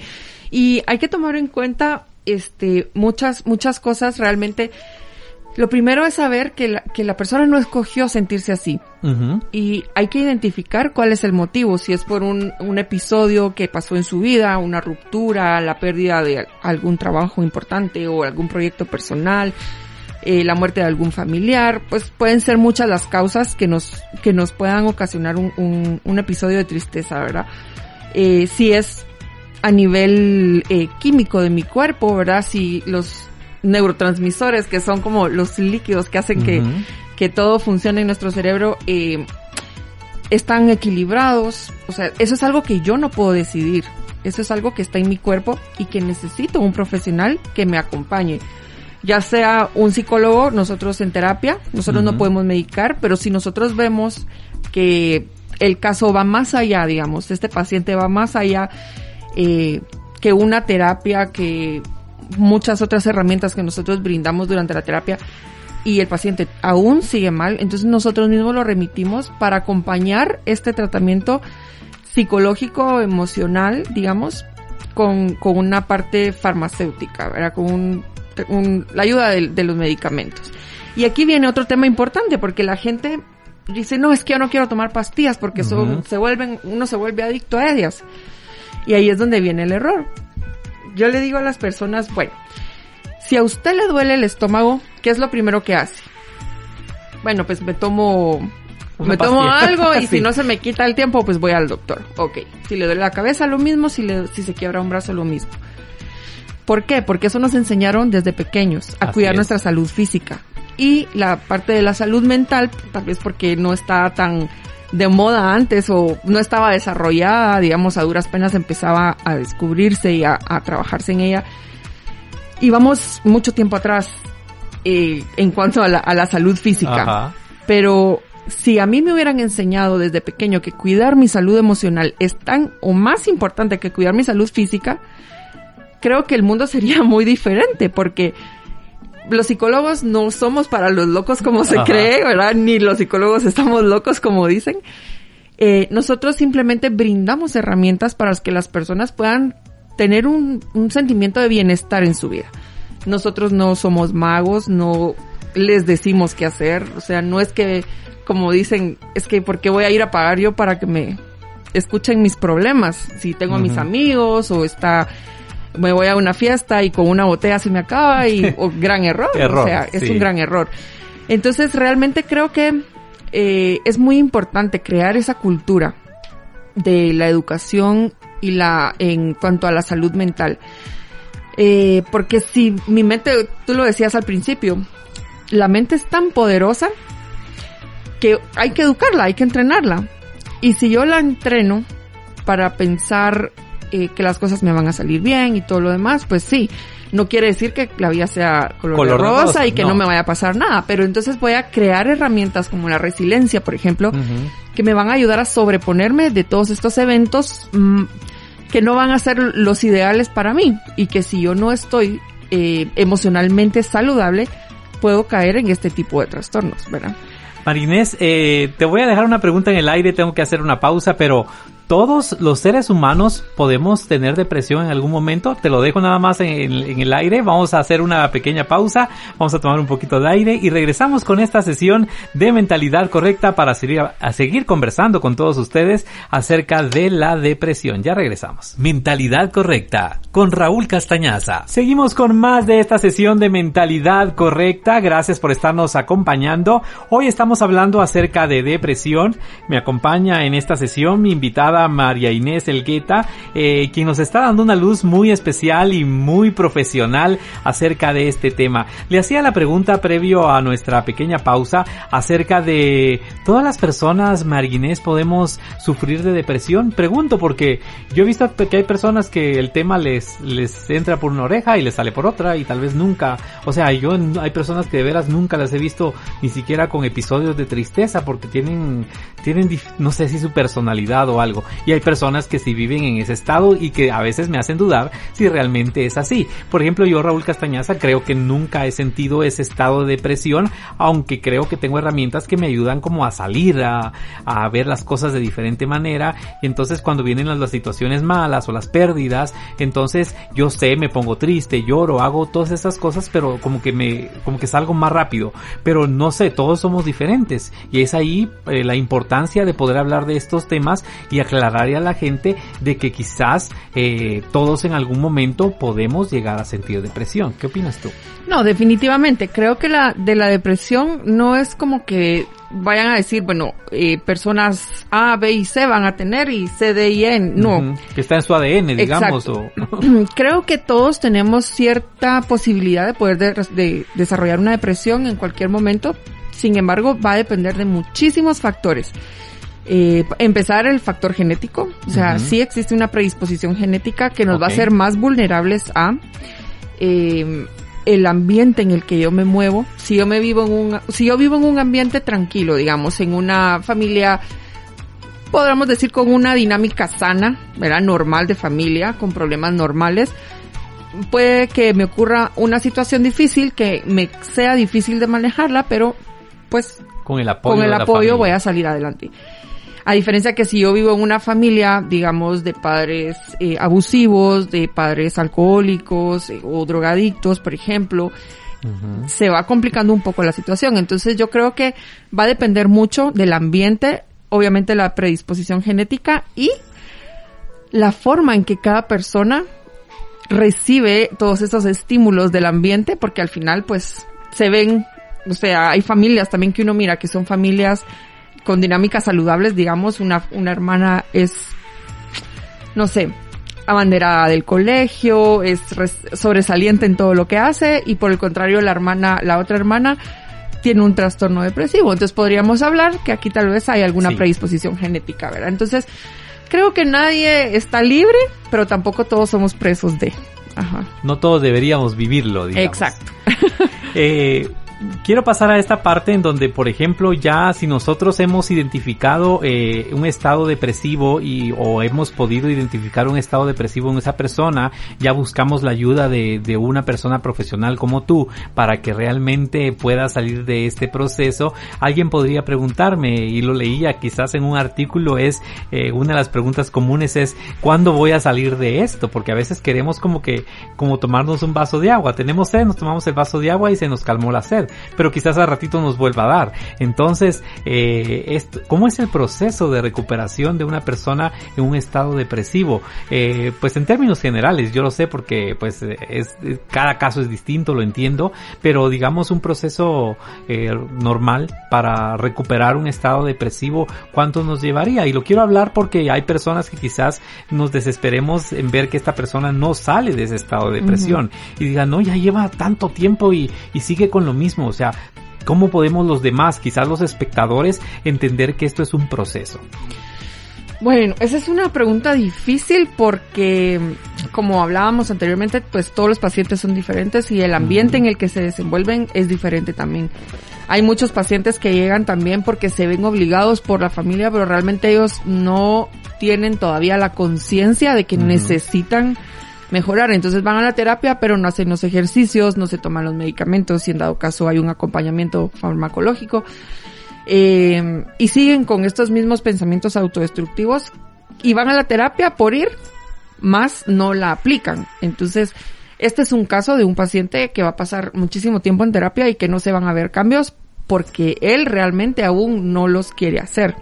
[0.50, 4.72] Y hay que tomar en cuenta este, muchas, muchas cosas realmente.
[5.56, 8.80] Lo primero es saber que la, que la persona no escogió sentirse así.
[9.52, 13.68] Y hay que identificar cuál es el motivo, si es por un, un episodio que
[13.68, 18.86] pasó en su vida, una ruptura, la pérdida de algún trabajo importante o algún proyecto
[18.86, 19.52] personal,
[20.22, 24.34] eh, la muerte de algún familiar, pues pueden ser muchas las causas que nos, que
[24.34, 27.46] nos puedan ocasionar un, un, un episodio de tristeza, ¿verdad?
[28.13, 29.06] Eh, si es
[29.62, 32.46] a nivel eh, químico de mi cuerpo, ¿verdad?
[32.48, 33.28] Si los
[33.63, 36.62] neurotransmisores, que son como los líquidos que hacen que,
[37.15, 39.26] que todo funcione en nuestro cerebro, eh,
[40.30, 41.74] están equilibrados.
[41.88, 43.84] O sea, eso es algo que yo no puedo decidir.
[44.24, 47.78] Eso es algo que está en mi cuerpo y que necesito un profesional que me
[47.78, 48.39] acompañe.
[49.04, 54.28] Ya sea un psicólogo, nosotros en terapia, nosotros no podemos medicar, pero si nosotros vemos
[54.72, 55.28] que
[55.60, 58.70] el caso va más allá, digamos, este paciente va más allá
[59.39, 59.82] eh,
[60.19, 61.84] que una terapia, que
[62.38, 65.19] muchas otras herramientas que nosotros brindamos durante la terapia
[65.84, 71.39] y el paciente aún sigue mal, entonces nosotros mismos lo remitimos para acompañar este tratamiento
[72.13, 74.43] psicológico, emocional, digamos,
[74.95, 77.54] con, con una parte farmacéutica, ¿verdad?
[77.54, 78.04] Con
[78.50, 80.52] un, la ayuda de, los medicamentos.
[80.95, 83.19] Y aquí viene otro tema importante, porque la gente
[83.67, 87.21] dice, no, es que yo no quiero tomar pastillas porque se vuelven, uno se vuelve
[87.21, 88.04] adicto a ellas.
[88.88, 90.08] Y ahí es donde viene el error.
[90.95, 92.32] Yo le digo a las personas, bueno,
[93.23, 96.02] si a usted le duele el estómago, ¿qué es lo primero que hace?
[97.23, 98.39] bueno, pues me tomo
[99.00, 102.02] me tomo algo y si no se me quita el tiempo, pues voy al doctor.
[102.17, 102.39] Ok.
[102.67, 103.89] Si le duele la cabeza, lo mismo.
[103.89, 105.52] Si, le, si se quiebra un brazo, lo mismo.
[106.65, 107.02] ¿Por qué?
[107.02, 110.39] Porque eso nos enseñaron desde pequeños a cuidar nuestra salud física.
[110.78, 114.50] Y la parte de la salud mental, tal vez porque no está tan
[114.91, 120.23] de moda antes o no estaba desarrollada, digamos, a duras penas empezaba a descubrirse y
[120.23, 121.43] a, trabajarse en ella.
[122.62, 124.10] Y vamos mucho tiempo atrás
[124.84, 127.34] eh, en cuanto a la, a la salud física.
[127.67, 132.38] Pero si a mí me hubieran enseñado desde pequeño que cuidar mi salud emocional es
[132.38, 135.00] tan o más importante que cuidar mi salud física,
[136.02, 138.34] creo que el mundo sería muy diferente porque
[139.30, 142.54] los psicólogos no somos para los locos como se cree, ¿verdad?
[142.56, 144.78] Ni los psicólogos estamos locos como dicen.
[145.58, 149.56] Eh, nosotros simplemente brindamos herramientas para que las personas puedan
[149.98, 152.46] tener un, un sentimiento de bienestar en su vida.
[153.06, 155.16] Nosotros no somos magos, no
[155.56, 157.84] les decimos qué hacer, o sea, no es que
[158.28, 161.18] como dicen, es que ¿por qué voy a ir a pagar yo para que me
[161.74, 162.98] escuchen mis problemas?
[163.20, 165.08] Si tengo a mis amigos o está
[165.78, 168.42] me voy a una fiesta y con una botella se me acaba y
[168.80, 170.68] gran error, o sea, es un gran error.
[171.28, 172.82] Entonces realmente creo que
[173.32, 175.96] eh, es muy importante crear esa cultura
[176.76, 180.60] de la educación y la en cuanto a la salud mental.
[181.58, 184.78] Eh, porque si mi mente, tú lo decías al principio,
[185.50, 186.90] la mente es tan poderosa
[188.20, 190.08] que hay que educarla, hay que entrenarla.
[190.62, 191.84] Y si yo la entreno
[192.46, 193.52] para pensar
[193.91, 196.69] eh, que las cosas me van a salir bien y todo lo demás, pues sí.
[197.12, 199.95] No quiere decir que la vida sea color, rosa, y que no.
[199.95, 203.73] me vaya a pasar nada, pero entonces voy a crear herramientas como la resiliencia, por
[203.73, 204.12] ejemplo,
[204.76, 208.04] que me van a ayudar a sobreponerme de todos estos eventos mm,
[208.71, 212.19] que no van a ser los ideales para mí y que si yo no estoy
[212.52, 214.50] eh, emocionalmente saludable,
[215.00, 217.15] puedo caer en este tipo de trastornos, ¿verdad?
[217.65, 220.80] Marinés, eh, te voy a dejar una pregunta en el aire, tengo que hacer una
[220.80, 221.45] pausa, pero
[221.88, 225.56] todos los seres humanos podemos tener depresión en algún momento.
[225.56, 227.41] Te lo dejo nada más en, el aire.
[227.41, 229.10] Vamos a hacer una pequeña pausa.
[229.38, 233.56] Vamos a tomar un poquito de aire y regresamos con esta sesión de mentalidad correcta
[233.56, 238.04] para seguir, a seguir conversando con todos ustedes acerca de la depresión.
[238.04, 238.76] Ya regresamos.
[238.78, 241.63] Mentalidad correcta con Raúl Castañaza.
[241.67, 245.00] Seguimos con más de esta sesión de mentalidad correcta.
[245.00, 246.84] Gracias por estarnos acompañando.
[247.10, 249.38] Hoy estamos hablando acerca de depresión.
[249.69, 254.63] Me acompaña en esta sesión mi invitada María Inés Elgueta, eh, quien nos está dando
[254.63, 258.86] una luz muy especial y muy profesional acerca de este tema.
[259.10, 264.76] Le hacía la pregunta previo a nuestra pequeña pausa acerca de todas las personas, María
[264.76, 266.92] Inés, podemos sufrir de depresión.
[266.92, 267.82] Pregunto porque
[268.13, 271.78] yo he visto que hay personas que el tema les, les entra por una oreja
[271.78, 274.98] y les sale por otra y tal vez nunca, o sea, yo hay personas que
[274.98, 279.06] de veras nunca las he visto ni siquiera con episodios de tristeza porque tienen,
[279.44, 281.63] tienen, no sé si su personalidad o algo.
[281.86, 284.78] Y hay personas que sí viven en ese estado y que a veces me hacen
[284.78, 286.48] dudar si realmente es así.
[286.70, 291.42] Por ejemplo, yo, Raúl Castañaza, creo que nunca he sentido ese estado de depresión, aunque
[291.42, 294.12] creo que tengo herramientas que me ayudan como a salir, a,
[294.72, 296.36] ver las cosas de diferente manera.
[296.62, 301.10] Y entonces cuando vienen las, las situaciones malas o las pérdidas, entonces yo sé, me
[301.10, 305.12] pongo triste, lloro, hago todas esas cosas, pero como que me, como que salgo más
[305.12, 305.54] rápido.
[305.84, 307.72] Pero no sé, todos somos diferentes.
[307.92, 312.00] Y es ahí eh, la importancia de poder hablar de estos temas y aclarar a
[312.00, 317.54] la gente de que quizás eh, todos en algún momento podemos llegar a sentir depresión.
[317.60, 318.10] ¿Qué opinas tú?
[318.48, 319.50] No, definitivamente.
[319.50, 324.17] Creo que la de la depresión no es como que vayan a decir, bueno, eh,
[324.17, 327.54] personas A, B y C van a tener y C, D y N.
[327.56, 327.96] No.
[328.13, 329.48] Que está en su ADN, digamos.
[329.50, 329.72] O...
[330.36, 336.15] Creo que todos tenemos cierta posibilidad de poder de desarrollar una depresión en cualquier momento.
[336.52, 339.12] Sin embargo, va a depender de muchísimos factores.
[339.89, 344.65] Eh, empezar el factor genético, o sea, sí existe una predisposición genética que nos va
[344.65, 346.17] a hacer más vulnerables a
[347.00, 347.65] eh,
[348.06, 349.86] el ambiente en el que yo me muevo.
[349.95, 353.34] Si yo me vivo en un, si yo vivo en un ambiente tranquilo, digamos, en
[353.34, 354.41] una familia,
[355.52, 358.02] podríamos decir con una dinámica sana, ¿verdad?
[358.02, 360.34] Normal de familia, con problemas normales,
[361.32, 366.15] puede que me ocurra una situación difícil, que me sea difícil de manejarla, pero
[366.69, 369.32] pues con el apoyo, con el apoyo voy a salir adelante.
[370.08, 374.88] A diferencia que si yo vivo en una familia, digamos, de padres eh, abusivos, de
[374.88, 378.32] padres alcohólicos eh, o drogadictos, por ejemplo,
[379.26, 380.96] se va complicando un poco la situación.
[380.96, 381.93] Entonces yo creo que
[382.38, 386.72] va a depender mucho del ambiente, obviamente la predisposición genética y
[387.91, 389.65] la forma en que cada persona
[390.50, 395.06] recibe todos esos estímulos del ambiente, porque al final pues se ven
[395.50, 398.06] o sea, hay familias también que uno mira que son familias
[398.68, 401.54] con dinámicas saludables, digamos, una, una hermana es,
[402.96, 403.30] no sé,
[403.86, 405.80] abanderada del colegio, es
[406.34, 410.18] sobresaliente en todo lo que hace y por el contrario la hermana, la otra hermana
[410.82, 412.12] tiene un trastorno depresivo.
[412.12, 415.70] Entonces podríamos hablar que aquí tal vez hay alguna predisposición genética, ¿verdad?
[415.70, 416.06] Entonces,
[416.68, 418.38] creo que nadie está libre,
[418.70, 420.34] pero tampoco todos somos presos de.
[420.76, 421.06] Ajá.
[421.24, 422.86] No todos deberíamos vivirlo, digamos.
[422.86, 423.32] Exacto.
[424.14, 424.70] eh,
[425.24, 430.10] quiero pasar a esta parte en donde, por ejemplo, ya si nosotros hemos identificado eh,
[430.14, 435.32] un estado depresivo y o hemos podido identificar un estado depresivo en esa persona, ya
[435.32, 440.66] buscamos la ayuda de, de una persona profesional como tú para que realmente pueda salir
[440.66, 441.74] de este proceso.
[442.00, 446.50] Alguien podría preguntarme y lo leía quizás en un artículo es eh, una de las
[446.50, 449.30] preguntas comunes es ¿cuándo voy a salir de esto?
[449.30, 452.96] Porque a veces queremos como que como tomarnos un vaso de agua, tenemos sed, nos
[452.96, 456.02] tomamos el vaso de agua y se nos calmó la sed pero quizás a ratito
[456.02, 456.71] nos vuelva a dar.
[457.00, 463.02] Entonces, eh, ¿cómo es el proceso de recuperación de una persona en un estado depresivo?
[463.30, 466.58] Eh, pues en términos generales, yo lo sé porque pues es,
[466.89, 473.08] cada caso es distinto, lo entiendo, pero digamos un proceso eh, normal para recuperar un
[473.08, 475.28] estado depresivo, ¿cuánto nos llevaría?
[475.28, 479.36] Y lo quiero hablar porque hay personas que quizás nos desesperemos en ver que esta
[479.36, 483.54] persona no sale de ese estado de depresión y digan, no, ya lleva tanto tiempo
[483.54, 484.77] y, y sigue con lo mismo.
[484.86, 485.12] O sea,
[485.66, 489.80] ¿cómo podemos los demás, quizás los espectadores, entender que esto es un proceso?
[491.00, 494.00] Bueno, esa es una pregunta difícil porque,
[494.52, 498.50] como hablábamos anteriormente, pues todos los pacientes son diferentes y el ambiente en el que
[498.50, 500.32] se desenvuelven es diferente también.
[500.88, 505.12] Hay muchos pacientes que llegan también porque se ven obligados por la familia, pero realmente
[505.12, 506.10] ellos no
[506.40, 509.38] tienen todavía la conciencia de que necesitan
[509.91, 510.32] mejorar.
[510.32, 514.08] Entonces van a la terapia, pero no hacen los ejercicios, no se toman los medicamentos,
[514.08, 516.63] y en dado caso hay un acompañamiento farmacológico.
[517.45, 521.13] Eh, y siguen con estos mismos pensamientos autodestructivos
[521.63, 522.89] y van a la terapia por ir,
[523.60, 525.08] más no la aplican.
[525.21, 525.73] Entonces,
[526.19, 529.47] este es un caso de un paciente que va a pasar muchísimo tiempo en terapia
[529.50, 530.73] y que no se van a ver cambios
[531.06, 533.95] porque él realmente aún no los quiere hacer.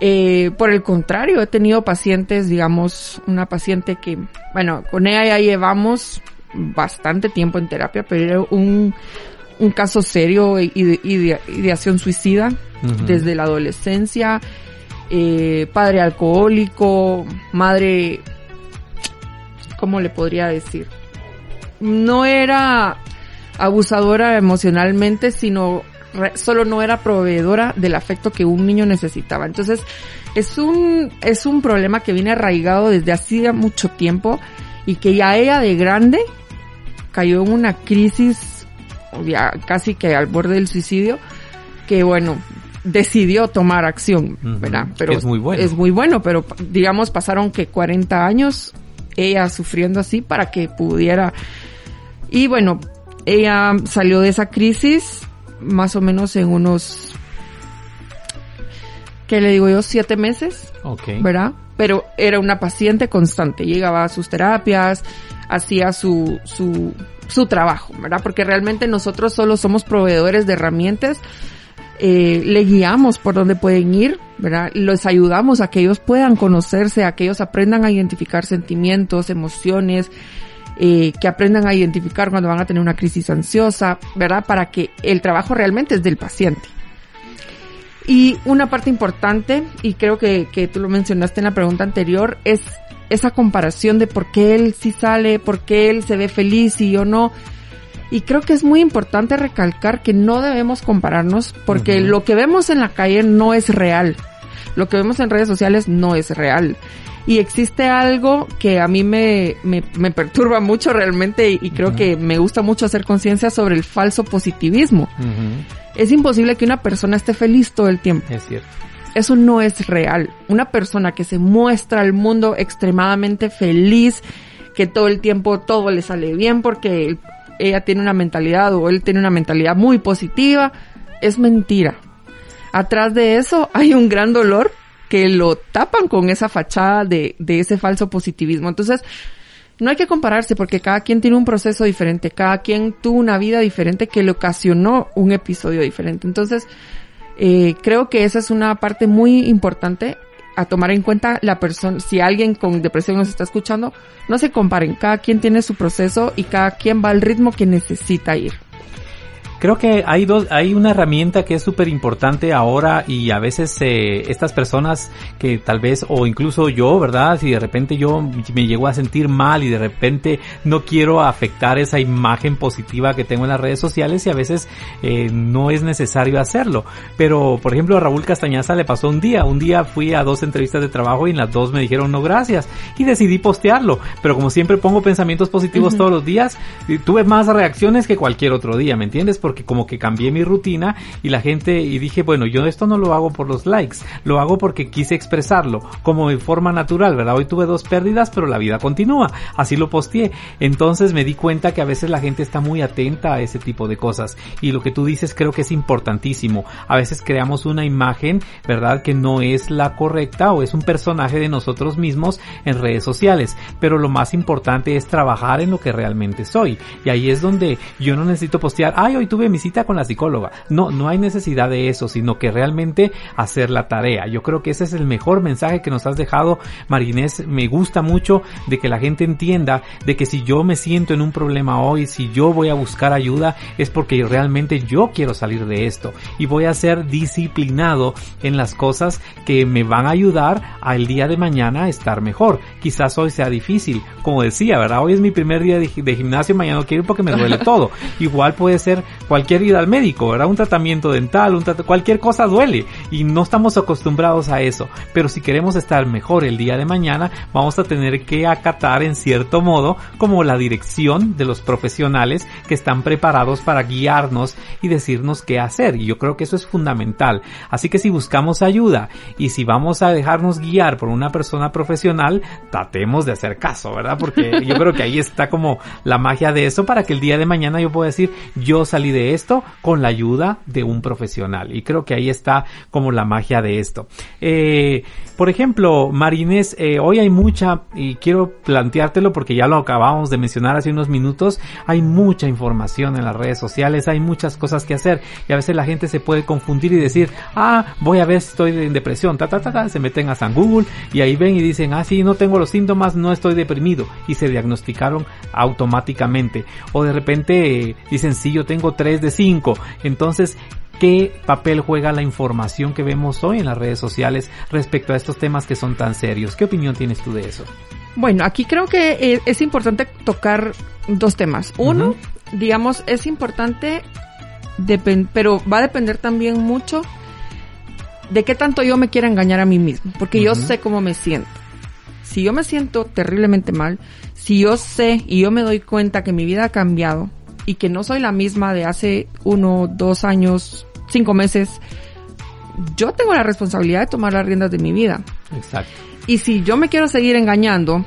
[0.00, 4.16] Eh, por el contrario, he tenido pacientes, digamos, una paciente que,
[4.52, 6.22] bueno, con ella ya llevamos
[6.54, 8.94] bastante tiempo en terapia, pero era un,
[9.58, 12.50] un caso serio de ideación suicida
[13.06, 14.40] desde la adolescencia,
[15.10, 18.20] eh, padre alcohólico, madre,
[19.78, 20.86] ¿cómo le podría decir?
[21.80, 22.98] No era
[23.58, 25.82] abusadora emocionalmente, sino
[26.34, 29.46] solo no era proveedora del afecto que un niño necesitaba.
[29.46, 29.82] Entonces,
[30.34, 34.38] es un, es un problema que viene arraigado desde hacía mucho tiempo
[34.86, 36.20] y que ya ella de grande
[37.12, 38.66] cayó en una crisis,
[39.24, 41.18] ya casi que al borde del suicidio,
[41.86, 42.36] que bueno,
[42.84, 44.88] decidió tomar acción, ¿verdad?
[44.96, 45.62] Pero es muy bueno.
[45.62, 48.74] Es muy bueno, pero digamos pasaron que 40 años
[49.16, 51.32] ella sufriendo así para que pudiera
[52.30, 52.78] y bueno,
[53.26, 55.22] ella salió de esa crisis
[55.60, 57.14] más o menos en unos,
[59.26, 59.82] ¿qué le digo yo?
[59.82, 60.72] Siete meses.
[61.22, 61.52] ¿Verdad?
[61.76, 63.64] Pero era una paciente constante.
[63.64, 65.04] Llegaba a sus terapias,
[65.48, 66.92] hacía su, su,
[67.28, 68.20] su trabajo, ¿verdad?
[68.22, 71.20] Porque realmente nosotros solo somos proveedores de herramientas.
[72.00, 74.70] Eh, le guiamos por donde pueden ir, ¿verdad?
[74.74, 80.10] Los ayudamos a que ellos puedan conocerse, a que ellos aprendan a identificar sentimientos, emociones,
[80.78, 84.44] eh, que aprendan a identificar cuando van a tener una crisis ansiosa, ¿verdad?
[84.46, 86.68] Para que el trabajo realmente es del paciente.
[88.06, 92.38] Y una parte importante, y creo que, que tú lo mencionaste en la pregunta anterior,
[92.44, 92.62] es
[93.10, 96.90] esa comparación de por qué él sí sale, por qué él se ve feliz y
[96.92, 97.32] yo no.
[98.10, 102.70] Y creo que es muy importante recalcar que no debemos compararnos porque lo que vemos
[102.70, 104.16] en la calle no es real.
[104.76, 106.76] Lo que vemos en redes sociales no es real.
[107.26, 112.38] Y existe algo que a mí me, me, perturba mucho realmente y, creo que me
[112.38, 115.10] gusta mucho hacer conciencia sobre el falso positivismo.
[115.94, 118.26] Es imposible que una persona esté feliz todo el tiempo.
[118.30, 118.66] Es cierto.
[119.14, 120.30] Eso no es real.
[120.48, 124.22] Una persona que se muestra al mundo extremadamente feliz,
[124.74, 127.18] que todo el tiempo todo le sale bien porque
[127.58, 130.72] ella tiene una mentalidad o él tiene una mentalidad muy positiva,
[131.20, 131.96] es mentira.
[132.72, 134.72] Atrás de eso hay un gran dolor
[135.08, 138.68] que lo tapan con esa fachada de, de ese falso positivismo.
[138.68, 139.02] Entonces,
[139.80, 143.38] no hay que compararse porque cada quien tiene un proceso diferente, cada quien tuvo una
[143.38, 146.26] vida diferente que le ocasionó un episodio diferente.
[146.26, 146.66] Entonces,
[147.38, 150.16] eh, creo que esa es una parte muy importante
[150.56, 153.92] a tomar en cuenta la persona, si alguien con depresión nos está escuchando,
[154.28, 157.64] no se comparen, cada quien tiene su proceso y cada quien va al ritmo que
[157.64, 158.54] necesita ir.
[159.58, 163.76] Creo que hay dos, hay una herramienta que es súper importante ahora y a veces
[163.80, 167.40] eh, estas personas que tal vez o incluso yo, ¿verdad?
[167.40, 168.22] Si de repente yo
[168.54, 173.24] me llego a sentir mal y de repente no quiero afectar esa imagen positiva que
[173.24, 174.68] tengo en las redes sociales y a veces
[175.02, 176.84] eh, no es necesario hacerlo.
[177.16, 180.44] Pero por ejemplo a Raúl Castañaza le pasó un día, un día fui a dos
[180.44, 183.98] entrevistas de trabajo y en las dos me dijeron no gracias y decidí postearlo.
[184.22, 186.56] Pero como siempre pongo pensamientos positivos todos los días,
[187.04, 189.38] tuve más reacciones que cualquier otro día, ¿me entiendes?
[189.38, 192.98] Porque como que cambié mi rutina y la gente y dije, bueno, yo esto no
[192.98, 197.36] lo hago por los likes, lo hago porque quise expresarlo como de forma natural, ¿verdad?
[197.36, 199.30] Hoy tuve dos pérdidas, pero la vida continúa.
[199.56, 200.30] Así lo posteé.
[200.60, 203.88] Entonces me di cuenta que a veces la gente está muy atenta a ese tipo
[203.88, 206.64] de cosas y lo que tú dices creo que es importantísimo.
[206.86, 209.02] A veces creamos una imagen, ¿verdad?
[209.02, 213.56] Que no es la correcta o es un personaje de nosotros mismos en redes sociales,
[213.80, 216.78] pero lo más importante es trabajar en lo que realmente soy.
[217.04, 220.50] Y ahí es donde yo no necesito postear, ay, hoy mi cita con la psicóloga.
[220.68, 224.26] No, no hay necesidad de eso, sino que realmente hacer la tarea.
[224.26, 226.58] Yo creo que ese es el mejor mensaje que nos has dejado,
[226.88, 227.46] Marinés.
[227.46, 231.20] Me gusta mucho de que la gente entienda de que si yo me siento en
[231.20, 235.66] un problema hoy, si yo voy a buscar ayuda, es porque realmente yo quiero salir
[235.66, 240.78] de esto y voy a ser disciplinado en las cosas que me van a ayudar
[240.80, 242.60] al día de mañana a estar mejor.
[242.80, 245.02] Quizás hoy sea difícil, como decía, ¿verdad?
[245.02, 247.58] Hoy es mi primer día de, de gimnasio, mañana no quiero ir porque me duele
[247.64, 247.90] todo.
[248.18, 250.48] Igual puede ser cualquier ida al médico, ¿verdad?
[250.48, 254.88] Un tratamiento dental, un cualquier cosa duele y no estamos acostumbrados a eso.
[255.12, 259.14] Pero si queremos estar mejor el día de mañana, vamos a tener que acatar en
[259.14, 265.42] cierto modo como la dirección de los profesionales que están preparados para guiarnos y decirnos
[265.42, 265.96] qué hacer.
[265.96, 267.42] Y yo creo que eso es fundamental.
[267.70, 272.42] Así que si buscamos ayuda y si vamos a dejarnos guiar por una persona profesional,
[272.70, 274.16] tratemos de hacer caso, ¿verdad?
[274.18, 277.38] Porque yo creo que ahí está como la magia de eso para que el día
[277.38, 281.74] de mañana yo pueda decir, yo salí de esto con la ayuda de un profesional.
[281.74, 284.08] Y creo que ahí está como la magia de esto.
[284.40, 285.04] Eh,
[285.36, 290.38] por ejemplo, Marines, eh, hoy hay mucha, y quiero planteártelo porque ya lo acabamos de
[290.38, 294.94] mencionar hace unos minutos, hay mucha información en las redes sociales, hay muchas cosas que
[294.94, 298.40] hacer y a veces la gente se puede confundir y decir, ah, voy a ver
[298.40, 301.36] si estoy en depresión, ta, ta, ta, ta, se meten a San Google y ahí
[301.36, 305.24] ven y dicen, ah, sí, no tengo los síntomas, no estoy deprimido y se diagnosticaron
[305.52, 306.64] automáticamente.
[306.92, 309.74] O de repente dicen, sí, yo tengo 3 de 5.
[310.02, 310.58] Entonces,
[311.00, 315.38] ¿qué papel juega la información que vemos hoy en las redes sociales respecto a estos
[315.38, 316.56] temas que son tan serios?
[316.56, 317.64] ¿Qué opinión tienes tú de eso?
[318.16, 320.72] Bueno, aquí creo que es importante tocar
[321.06, 321.72] dos temas.
[321.78, 322.16] Uno,
[322.52, 324.02] digamos, es importante,
[325.32, 327.00] pero va a depender también mucho
[328.28, 331.14] de qué tanto yo me quiera engañar a mí mismo, porque yo sé cómo me
[331.14, 331.48] siento.
[332.24, 333.98] Si yo me siento terriblemente mal,
[334.34, 337.30] si yo sé y yo me doy cuenta que mi vida ha cambiado
[337.68, 341.68] y que no soy la misma de hace uno, dos años, cinco meses,
[342.96, 345.20] yo tengo la responsabilidad de tomar las riendas de mi vida.
[345.54, 345.92] Exacto.
[346.26, 348.06] Y si yo me quiero seguir engañando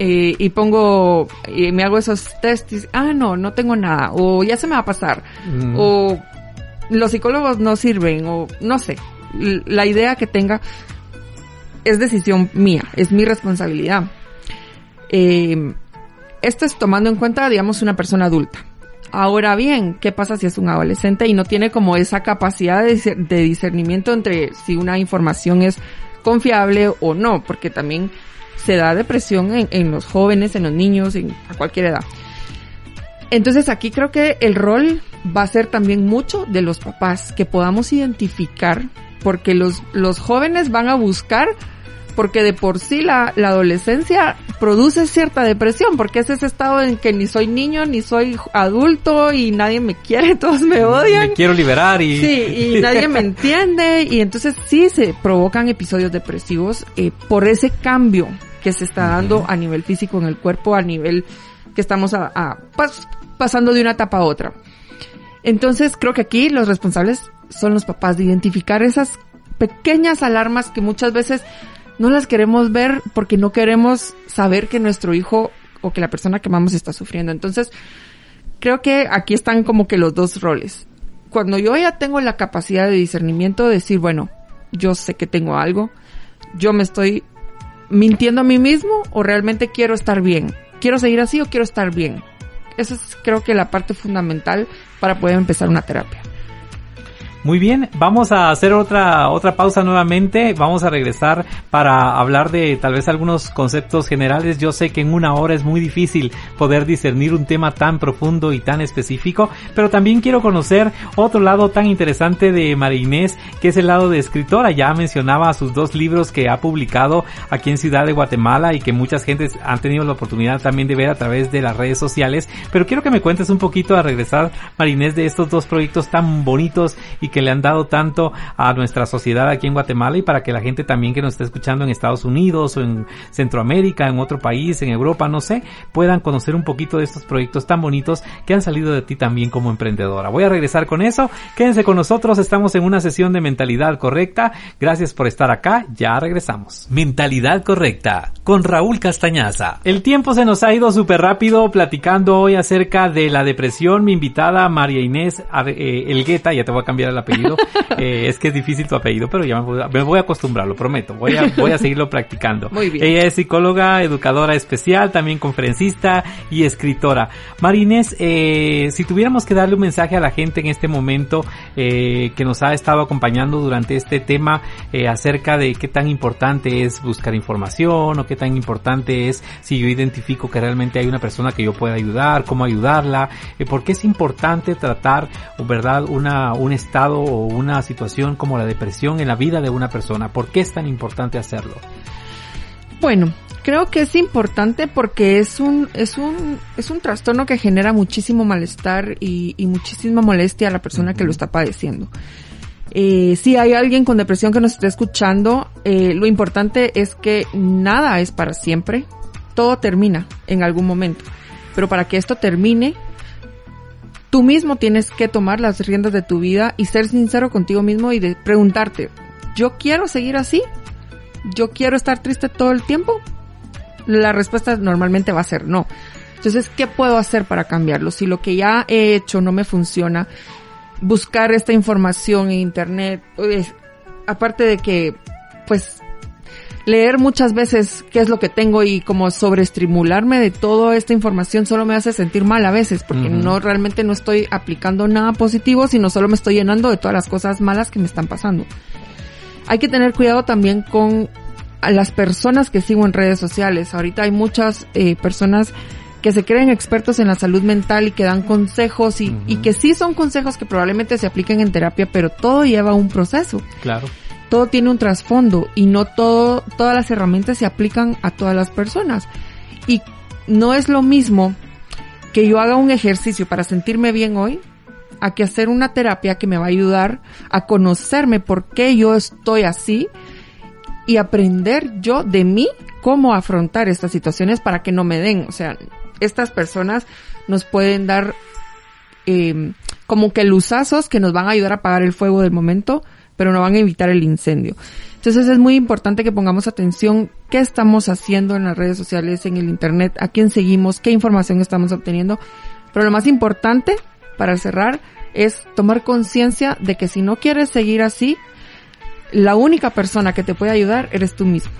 [0.00, 4.56] eh, y pongo, y me hago esos tests, ah, no, no tengo nada, o ya
[4.56, 5.76] se me va a pasar, mm.
[5.78, 6.20] o
[6.90, 8.96] los psicólogos no sirven, o no sé,
[9.66, 10.60] la idea que tenga
[11.84, 14.10] es decisión mía, es mi responsabilidad.
[15.10, 15.74] Eh,
[16.42, 18.64] esto es tomando en cuenta, digamos, una persona adulta.
[19.12, 23.42] Ahora bien, ¿qué pasa si es un adolescente y no tiene como esa capacidad de,
[23.42, 25.78] discernimiento entre si una información es
[26.22, 27.42] confiable o no?
[27.42, 28.10] Porque también
[28.56, 32.04] se da depresión en, los jóvenes, en los niños, en, a cualquier edad.
[33.30, 35.02] Entonces aquí creo que el rol
[35.36, 38.84] va a ser también mucho de los papás, que podamos identificar,
[39.22, 41.48] porque los, los jóvenes van a buscar
[42.20, 46.98] porque de por sí la, la, adolescencia produce cierta depresión, porque es ese estado en
[46.98, 51.30] que ni soy niño, ni soy adulto y nadie me quiere, todos me odian.
[51.30, 52.20] Me quiero liberar y...
[52.20, 57.70] Sí, y nadie me entiende y entonces sí se provocan episodios depresivos eh, por ese
[57.70, 58.28] cambio
[58.62, 61.24] que se está dando a nivel físico en el cuerpo, a nivel
[61.74, 62.58] que estamos a,
[63.38, 64.52] pasando de una etapa a otra.
[65.42, 69.18] Entonces creo que aquí los responsables son los papás de identificar esas
[69.56, 71.42] pequeñas alarmas que muchas veces
[72.00, 75.50] no las queremos ver porque no queremos saber que nuestro hijo
[75.82, 77.30] o que la persona que amamos está sufriendo.
[77.30, 77.70] Entonces,
[78.58, 80.88] creo que aquí están como que los dos roles.
[81.28, 84.30] Cuando yo ya tengo la capacidad de discernimiento de decir, bueno,
[84.72, 85.90] yo sé que tengo algo,
[86.54, 87.22] yo me estoy
[87.90, 90.54] mintiendo a mí mismo o realmente quiero estar bien.
[90.80, 92.24] ¿Quiero seguir así o quiero estar bien?
[92.78, 94.66] Esa es creo que la parte fundamental
[95.00, 96.22] para poder empezar una terapia.
[97.42, 100.52] Muy bien, vamos a hacer otra otra pausa nuevamente.
[100.52, 104.58] Vamos a regresar para hablar de tal vez algunos conceptos generales.
[104.58, 108.52] Yo sé que en una hora es muy difícil poder discernir un tema tan profundo
[108.52, 113.68] y tan específico, pero también quiero conocer otro lado tan interesante de María Inés, que
[113.68, 114.70] es el lado de escritora.
[114.70, 118.92] Ya mencionaba sus dos libros que ha publicado aquí en Ciudad de Guatemala y que
[118.92, 122.50] muchas gentes han tenido la oportunidad también de ver a través de las redes sociales.
[122.70, 126.08] Pero quiero que me cuentes un poquito a regresar, María Inés, de estos dos proyectos
[126.08, 130.22] tan bonitos y que le han dado tanto a nuestra sociedad aquí en Guatemala y
[130.22, 134.08] para que la gente también que nos esté escuchando en Estados Unidos o en Centroamérica,
[134.08, 135.62] en otro país, en Europa, no sé,
[135.92, 139.50] puedan conocer un poquito de estos proyectos tan bonitos que han salido de ti también
[139.50, 140.28] como emprendedora.
[140.28, 141.30] Voy a regresar con eso.
[141.56, 144.52] Quédense con nosotros, estamos en una sesión de mentalidad correcta.
[144.78, 146.86] Gracias por estar acá, ya regresamos.
[146.90, 149.80] Mentalidad correcta con Raúl Castañaza.
[149.84, 154.04] El tiempo se nos ha ido súper rápido platicando hoy acerca de la depresión.
[154.04, 157.56] Mi invitada María Inés eh, Elgueta, ya te voy a cambiar el apellido,
[157.98, 161.14] eh, es que es difícil tu apellido, pero ya me voy, a, acostumbrar, lo prometo.
[161.14, 162.68] Voy a, voy a seguirlo practicando.
[162.70, 163.04] Muy bien.
[163.04, 167.28] Ella es psicóloga, educadora especial, también conferencista y escritora.
[167.60, 171.44] Marines, eh, si tuviéramos que darle un mensaje a la gente en este momento
[171.76, 174.62] eh, que nos ha estado acompañando durante este tema
[174.92, 179.78] eh, acerca de qué tan importante es buscar información o qué tan importante es si
[179.78, 183.84] yo identifico que realmente hay una persona que yo pueda ayudar, cómo ayudarla, eh, por
[183.84, 189.28] qué es importante tratar, verdad, una, un estado o una situación como la depresión en
[189.28, 190.32] la vida de una persona?
[190.32, 191.74] ¿Por qué es tan importante hacerlo?
[193.00, 193.32] Bueno,
[193.62, 198.44] creo que es importante porque es un, es un, es un trastorno que genera muchísimo
[198.44, 202.08] malestar y, muchísima molestia a la persona que lo está padeciendo.
[202.92, 207.46] Eh, si hay alguien con depresión que nos esté escuchando, eh, lo importante es que
[207.54, 209.04] nada es para siempre.
[209.54, 211.24] Todo termina en algún momento.
[211.74, 212.94] Pero para que esto termine,
[214.30, 218.12] tú mismo tienes que tomar las riendas de tu vida y ser sincero contigo mismo
[218.12, 219.10] y preguntarte,
[219.56, 220.62] ¿yo quiero seguir así?
[221.54, 223.20] ¿Yo quiero estar triste todo el tiempo?
[224.06, 225.86] La respuesta normalmente va a ser no.
[226.36, 228.10] Entonces, ¿qué puedo hacer para cambiarlo?
[228.10, 230.26] Si lo que ya he hecho no me funciona,
[231.02, 233.74] buscar esta información en internet, pues,
[234.26, 235.14] aparte de que,
[235.66, 236.00] pues,
[236.86, 241.66] leer muchas veces qué es lo que tengo y como sobreestimularme de toda esta información
[241.66, 245.88] solo me hace sentir mal a veces porque no realmente no estoy aplicando nada positivo,
[245.88, 248.64] sino solo me estoy llenando de todas las cosas malas que me están pasando.
[249.66, 251.28] Hay que tener cuidado también con
[251.82, 253.94] las personas que sigo en redes sociales.
[253.94, 255.72] Ahorita hay muchas eh, personas
[256.22, 259.72] que se creen expertos en la salud mental y que dan consejos y, y que
[259.72, 263.62] sí son consejos que probablemente se apliquen en terapia, pero todo lleva un proceso.
[263.80, 264.06] Claro
[264.50, 268.70] todo tiene un trasfondo y no todo, todas las herramientas se aplican a todas las
[268.70, 269.26] personas.
[269.86, 270.02] Y
[270.46, 271.54] no es lo mismo
[272.34, 274.60] que yo haga un ejercicio para sentirme bien hoy
[275.20, 279.14] a que hacer una terapia que me va a ayudar a conocerme por qué yo
[279.14, 280.08] estoy así
[281.06, 282.68] y aprender yo de mí
[283.02, 285.46] cómo afrontar estas situaciones para que no me den.
[285.48, 285.78] O sea,
[286.20, 287.06] estas personas
[287.48, 288.34] nos pueden dar
[289.26, 289.72] eh,
[290.06, 293.02] como que luzazos que nos van a ayudar a apagar el fuego del momento,
[293.40, 294.76] pero no van a evitar el incendio.
[295.14, 299.56] Entonces es muy importante que pongamos atención qué estamos haciendo en las redes sociales, en
[299.56, 302.38] el internet, a quién seguimos, qué información estamos obteniendo.
[302.92, 303.96] Pero lo más importante,
[304.36, 305.00] para cerrar,
[305.32, 308.36] es tomar conciencia de que si no quieres seguir así,
[309.32, 311.72] la única persona que te puede ayudar eres tú mismo.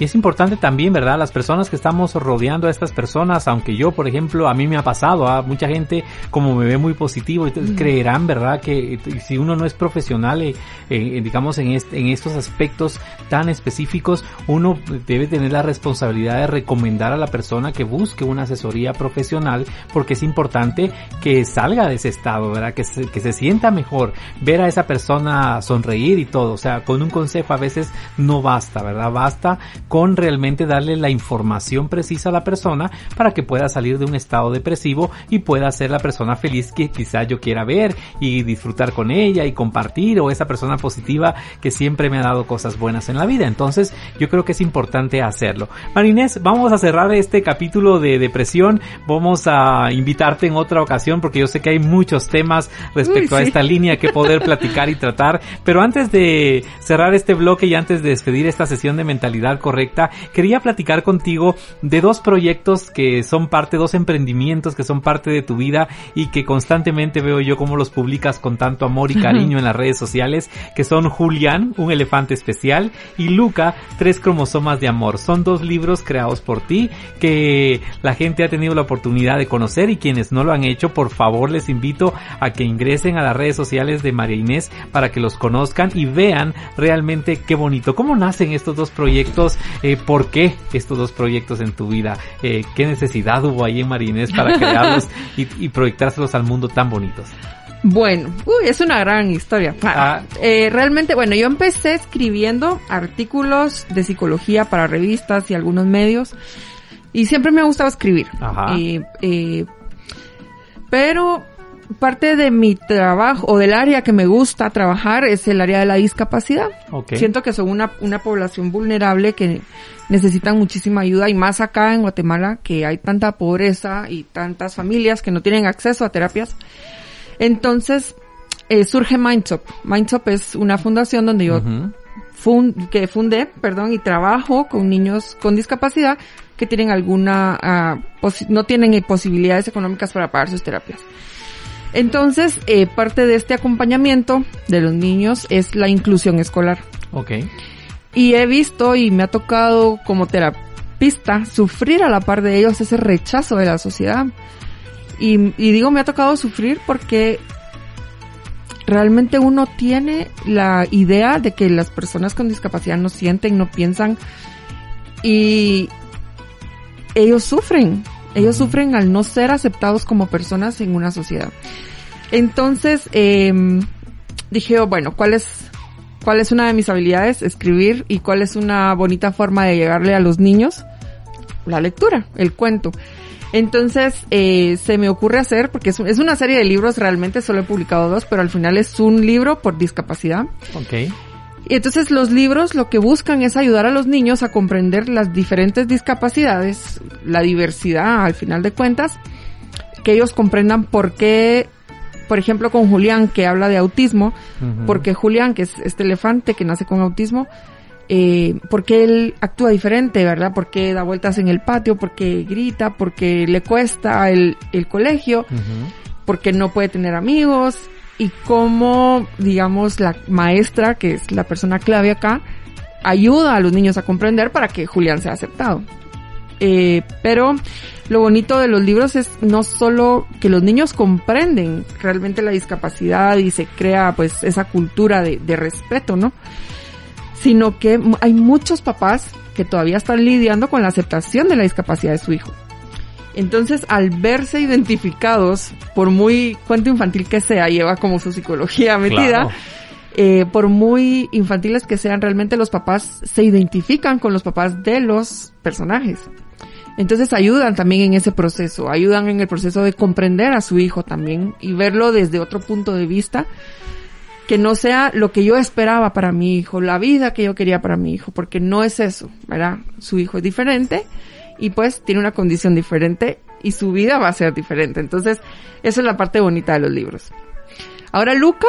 [0.00, 1.18] Y es importante también, ¿verdad?
[1.18, 4.78] Las personas que estamos rodeando a estas personas, aunque yo, por ejemplo, a mí me
[4.78, 8.62] ha pasado, a mucha gente como me ve muy positivo, entonces creerán, ¿verdad?
[8.62, 10.54] Que si uno no es profesional, eh,
[10.88, 12.98] eh, digamos, en, en estos aspectos
[13.28, 18.44] tan específicos, uno debe tener la responsabilidad de recomendar a la persona que busque una
[18.44, 20.90] asesoría profesional, porque es importante
[21.20, 22.72] que salga de ese estado, ¿verdad?
[22.72, 26.86] Que se, que se sienta mejor, ver a esa persona sonreír y todo, o sea,
[26.86, 29.12] con un consejo a veces no basta, ¿verdad?
[29.12, 29.58] Basta
[29.90, 34.14] con realmente darle la información precisa a la persona para que pueda salir de un
[34.14, 38.92] estado depresivo y pueda ser la persona feliz que quizá yo quiera ver y disfrutar
[38.92, 43.08] con ella y compartir o esa persona positiva que siempre me ha dado cosas buenas
[43.08, 43.48] en la vida.
[43.48, 45.68] Entonces yo creo que es importante hacerlo.
[45.92, 48.80] Marinés, vamos a cerrar este capítulo de depresión.
[49.08, 53.42] Vamos a invitarte en otra ocasión porque yo sé que hay muchos temas respecto a
[53.42, 55.40] esta línea que poder platicar y tratar.
[55.64, 59.79] Pero antes de cerrar este bloque y antes de despedir esta sesión de mentalidad correcta,
[59.80, 65.30] Correcta, quería platicar contigo de dos proyectos que son parte, dos emprendimientos que son parte
[65.30, 69.14] de tu vida y que constantemente veo yo cómo los publicas con tanto amor y
[69.14, 74.80] cariño en las redes sociales, que son Julián, un elefante especial, y Luca, tres cromosomas
[74.80, 75.16] de amor.
[75.16, 79.88] Son dos libros creados por ti que la gente ha tenido la oportunidad de conocer
[79.88, 83.34] y quienes no lo han hecho, por favor les invito a que ingresen a las
[83.34, 87.94] redes sociales de María Inés para que los conozcan y vean realmente qué bonito.
[87.94, 89.58] ¿Cómo nacen estos dos proyectos?
[89.82, 92.18] Eh, ¿Por qué estos dos proyectos en tu vida?
[92.42, 96.68] Eh, ¿Qué necesidad hubo ahí en María Inés para crearlos y, y proyectárselos al mundo
[96.68, 97.26] tan bonitos?
[97.82, 99.74] Bueno, uy, es una gran historia.
[99.82, 106.34] Ah, eh, realmente, bueno, yo empecé escribiendo artículos de psicología para revistas y algunos medios
[107.12, 108.26] y siempre me ha gustado escribir.
[108.40, 108.76] Ajá.
[108.76, 109.64] Eh, eh,
[110.90, 111.42] pero
[111.98, 115.86] parte de mi trabajo o del área que me gusta trabajar es el área de
[115.86, 116.68] la discapacidad.
[117.14, 119.60] Siento que son una, una población vulnerable que
[120.08, 125.22] necesitan muchísima ayuda y más acá en Guatemala que hay tanta pobreza y tantas familias
[125.22, 126.56] que no tienen acceso a terapias.
[127.38, 128.14] Entonces,
[128.68, 129.62] eh, surge Mindtop.
[129.84, 131.62] Mindtop es una fundación donde yo
[132.90, 136.16] que fundé, perdón, y trabajo con niños con discapacidad
[136.56, 141.00] que tienen alguna, uh, no tienen posibilidades económicas para pagar sus terapias.
[141.92, 146.78] Entonces, eh, parte de este acompañamiento de los niños es la inclusión escolar.
[147.12, 147.32] Ok.
[148.14, 152.80] Y he visto y me ha tocado como terapista sufrir a la par de ellos
[152.80, 154.26] ese rechazo de la sociedad.
[155.18, 157.38] Y, digo, me ha tocado sufrir porque
[158.86, 164.16] realmente uno tiene la idea de que las personas con discapacidad no sienten, no piensan
[165.22, 165.90] y
[167.14, 168.02] ellos sufren.
[168.34, 171.50] Ellos sufren al no ser aceptados como personas en una sociedad.
[172.30, 173.52] Entonces, eh,
[174.50, 175.46] dije, oh, bueno, ¿cuál es,
[176.24, 177.42] cuál es una de mis habilidades?
[177.42, 180.84] Escribir y cuál es una bonita forma de llegarle a los niños?
[181.66, 182.92] La lectura, el cuento.
[183.52, 187.60] Entonces, eh, se me ocurre hacer, porque es, es, una serie de libros, realmente solo
[187.60, 190.44] he publicado dos, pero al final es un libro por discapacidad.
[190.74, 191.10] Ok.
[191.68, 195.32] Y entonces los libros lo que buscan es ayudar a los niños a comprender las
[195.32, 199.18] diferentes discapacidades, la diversidad al final de cuentas,
[200.02, 201.68] que ellos comprendan por qué,
[202.28, 204.32] por ejemplo con Julián que habla de autismo,
[204.86, 207.46] porque Julián, que es este elefante que nace con autismo,
[208.08, 210.52] eh, porque él actúa diferente, ¿verdad?
[210.52, 215.46] Porque da vueltas en el patio, porque grita, porque le cuesta el, el colegio,
[216.24, 217.78] porque no puede tener amigos
[218.20, 222.42] y cómo, digamos, la maestra, que es la persona clave acá,
[223.02, 225.82] ayuda a los niños a comprender para que Julián sea aceptado.
[226.60, 227.56] Eh, pero
[228.10, 233.38] lo bonito de los libros es no solo que los niños comprenden realmente la discapacidad
[233.38, 236.34] y se crea pues esa cultura de, de respeto, ¿no?
[237.40, 242.12] sino que hay muchos papás que todavía están lidiando con la aceptación de la discapacidad
[242.12, 242.52] de su hijo.
[243.34, 249.48] Entonces, al verse identificados, por muy cuento infantil que sea, lleva como su psicología metida,
[250.16, 255.00] eh, por muy infantiles que sean, realmente los papás se identifican con los papás de
[255.00, 256.18] los personajes.
[256.98, 261.04] Entonces ayudan también en ese proceso, ayudan en el proceso de comprender a su hijo
[261.04, 263.46] también y verlo desde otro punto de vista
[264.48, 267.80] que no sea lo que yo esperaba para mi hijo, la vida que yo quería
[267.80, 269.78] para mi hijo, porque no es eso, ¿verdad?
[270.00, 271.06] Su hijo es diferente
[271.60, 275.00] y pues tiene una condición diferente y su vida va a ser diferente.
[275.00, 275.38] Entonces,
[275.82, 277.30] esa es la parte bonita de los libros.
[278.12, 278.66] Ahora Luca,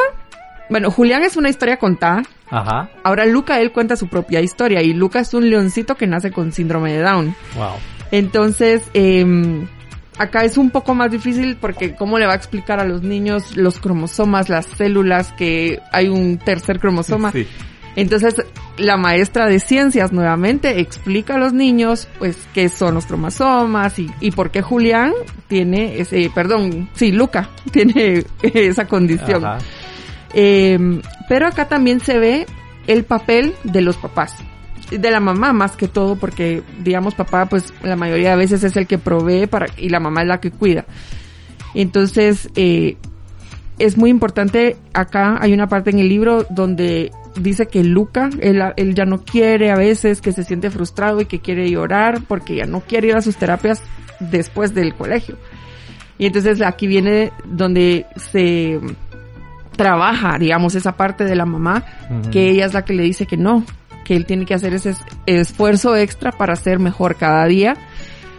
[0.70, 2.22] bueno, Julián es una historia contada.
[2.50, 2.90] Ajá.
[3.02, 6.52] Ahora Luca, él cuenta su propia historia y Luca es un leoncito que nace con
[6.52, 7.34] síndrome de Down.
[7.56, 7.76] Wow.
[8.10, 9.24] Entonces, eh,
[10.18, 13.56] Acá es un poco más difícil porque cómo le va a explicar a los niños
[13.56, 17.32] los cromosomas, las células, que hay un tercer cromosoma.
[17.94, 18.42] Entonces,
[18.78, 24.10] la maestra de ciencias nuevamente explica a los niños, pues, qué son los cromosomas y,
[24.20, 25.12] y por qué Julián
[25.48, 29.44] tiene ese, perdón, sí, Luca tiene esa condición.
[30.34, 30.78] Eh,
[31.28, 32.46] pero acá también se ve
[32.86, 34.36] el papel de los papás
[34.90, 38.76] de la mamá más que todo porque digamos papá pues la mayoría de veces es
[38.76, 40.84] el que provee para y la mamá es la que cuida
[41.74, 42.96] entonces eh,
[43.78, 48.62] es muy importante acá hay una parte en el libro donde dice que Luca él,
[48.76, 52.56] él ya no quiere a veces que se siente frustrado y que quiere llorar porque
[52.56, 53.82] ya no quiere ir a sus terapias
[54.20, 55.36] después del colegio
[56.18, 58.78] y entonces aquí viene donde se
[59.76, 61.84] trabaja, digamos, esa parte de la mamá,
[62.30, 63.64] que ella es la que le dice que no,
[64.04, 64.94] que él tiene que hacer ese
[65.26, 67.74] esfuerzo extra para ser mejor cada día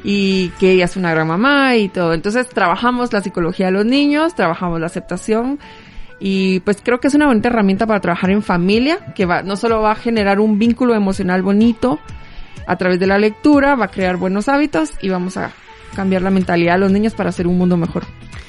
[0.03, 2.13] y que ella es una gran mamá y todo.
[2.13, 5.59] Entonces trabajamos la psicología de los niños, trabajamos la aceptación
[6.19, 9.55] y pues creo que es una bonita herramienta para trabajar en familia que va, no
[9.55, 11.99] solo va a generar un vínculo emocional bonito,
[12.65, 15.51] a través de la lectura, va a crear buenos hábitos y vamos a
[15.95, 18.03] cambiar la mentalidad de los niños para hacer un mundo mejor.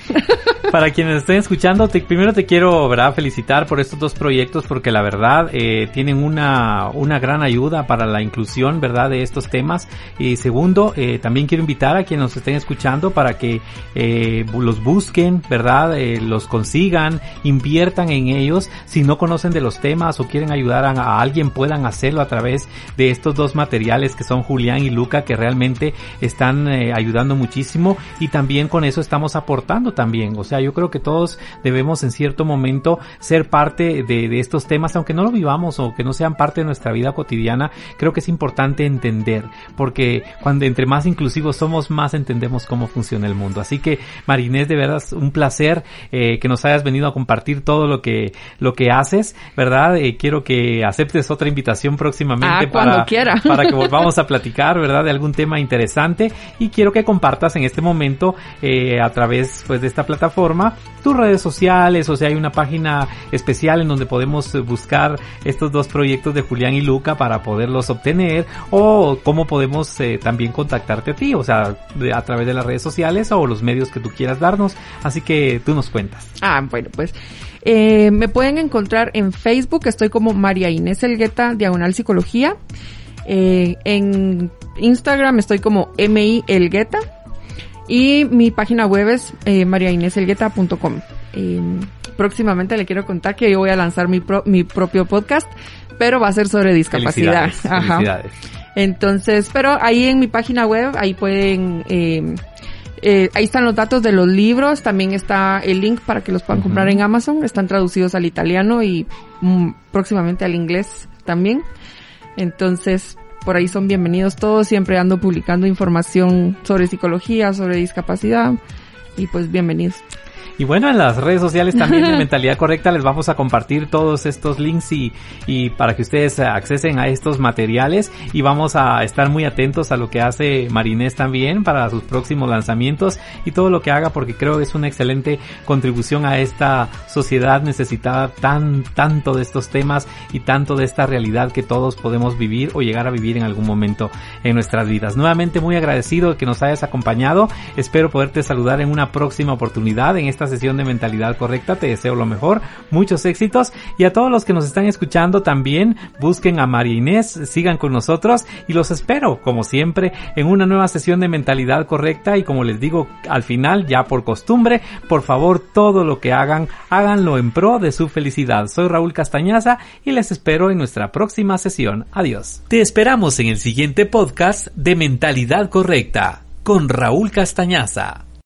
[0.71, 3.15] Para quienes estén escuchando, te, primero te quiero ¿verdad?
[3.15, 8.07] felicitar por estos dos proyectos porque la verdad eh, tienen una, una gran ayuda para
[8.07, 9.87] la inclusión verdad de estos temas.
[10.19, 13.61] Y segundo, eh, también quiero invitar a quienes nos estén escuchando para que
[13.95, 18.69] eh, los busquen, verdad, eh, los consigan, inviertan en ellos.
[18.87, 22.27] Si no conocen de los temas o quieren ayudar a, a alguien, puedan hacerlo a
[22.27, 27.37] través de estos dos materiales que son Julián y Luca que realmente están eh, ayudando
[27.37, 30.34] muchísimo y también con eso estamos aportando también.
[30.36, 34.66] O sea, yo creo que todos debemos en cierto momento ser parte de, de, estos
[34.66, 38.12] temas, aunque no lo vivamos o que no sean parte de nuestra vida cotidiana, creo
[38.12, 39.45] que es importante entender,
[39.76, 43.61] porque cuando entre más inclusivos somos, más entendemos cómo funciona el mundo.
[43.61, 47.86] Así que, Marinés, de verdad, un placer eh, que nos hayas venido a compartir todo
[47.86, 49.97] lo que, lo que haces, ¿verdad?
[49.97, 53.40] Eh, quiero que aceptes otra invitación próximamente ah, para, quiera.
[53.47, 55.05] para que volvamos a platicar, ¿verdad?
[55.05, 59.80] De algún tema interesante y quiero que compartas en este momento eh, a través pues,
[59.85, 64.53] de esta plataforma tus redes sociales, o sea, hay una página especial en donde podemos
[64.64, 70.18] buscar estos dos proyectos de Julián y Luca para poderlos obtener o cómo podemos eh,
[70.20, 71.76] también contactarte a ti, o sea,
[72.14, 74.76] a través de las redes sociales o los medios que tú quieras darnos.
[75.03, 76.26] Así que tú nos cuentas.
[76.41, 77.14] Ah, bueno, pues
[77.62, 82.57] eh, me pueden encontrar en Facebook, estoy como María Inés Elgueta, Diagonal Psicología.
[83.26, 86.99] Eh, en Instagram estoy como MI Elgueta.
[87.89, 91.01] Y mi página web es eh, mariaineselgueta.com.
[91.35, 91.61] Eh,
[92.16, 95.51] próximamente le quiero contar que yo voy a lanzar mi, pro, mi propio podcast,
[95.99, 97.51] pero va a ser sobre discapacidad.
[97.51, 97.97] Felicidades, Ajá.
[97.97, 98.32] Felicidades.
[98.76, 101.85] Entonces, pero ahí en mi página web, ahí pueden...
[101.89, 102.35] Eh,
[103.07, 106.43] eh, ahí están los datos de los libros, también está el link para que los
[106.43, 106.64] puedan uh -huh.
[106.64, 109.07] comprar en Amazon, están traducidos al italiano y
[109.43, 111.62] mm, próximamente al inglés también.
[112.39, 118.55] Entonces, por ahí son bienvenidos todos, siempre ando publicando información sobre psicología, sobre discapacidad
[119.16, 119.97] y pues bienvenidos.
[120.57, 124.25] Y bueno, en las redes sociales también de Mentalidad Correcta les vamos a compartir todos
[124.25, 125.13] estos links y,
[125.47, 129.97] y para que ustedes accesen a estos materiales y vamos a estar muy atentos a
[129.97, 134.35] lo que hace Marinés también para sus próximos lanzamientos y todo lo que haga porque
[134.35, 140.07] creo que es una excelente contribución a esta sociedad necesitada tan, tanto de estos temas
[140.33, 143.67] y tanto de esta realidad que todos podemos vivir o llegar a vivir en algún
[143.67, 144.09] momento
[144.45, 145.17] en nuestras vidas.
[145.17, 147.49] Nuevamente muy agradecido de que nos hayas acompañado.
[147.77, 151.76] Espero poderte saludar en una próxima oportunidad en sesión de mentalidad correcta.
[151.76, 155.97] Te deseo lo mejor, muchos éxitos y a todos los que nos están escuchando también
[156.20, 160.88] busquen a María Inés, sigan con nosotros y los espero como siempre en una nueva
[160.88, 165.61] sesión de mentalidad correcta y como les digo al final ya por costumbre, por favor
[165.61, 168.66] todo lo que hagan, háganlo en pro de su felicidad.
[168.68, 172.07] Soy Raúl Castañaza y les espero en nuestra próxima sesión.
[172.12, 172.62] Adiós.
[172.68, 178.24] Te esperamos en el siguiente podcast de mentalidad correcta con Raúl Castañaza.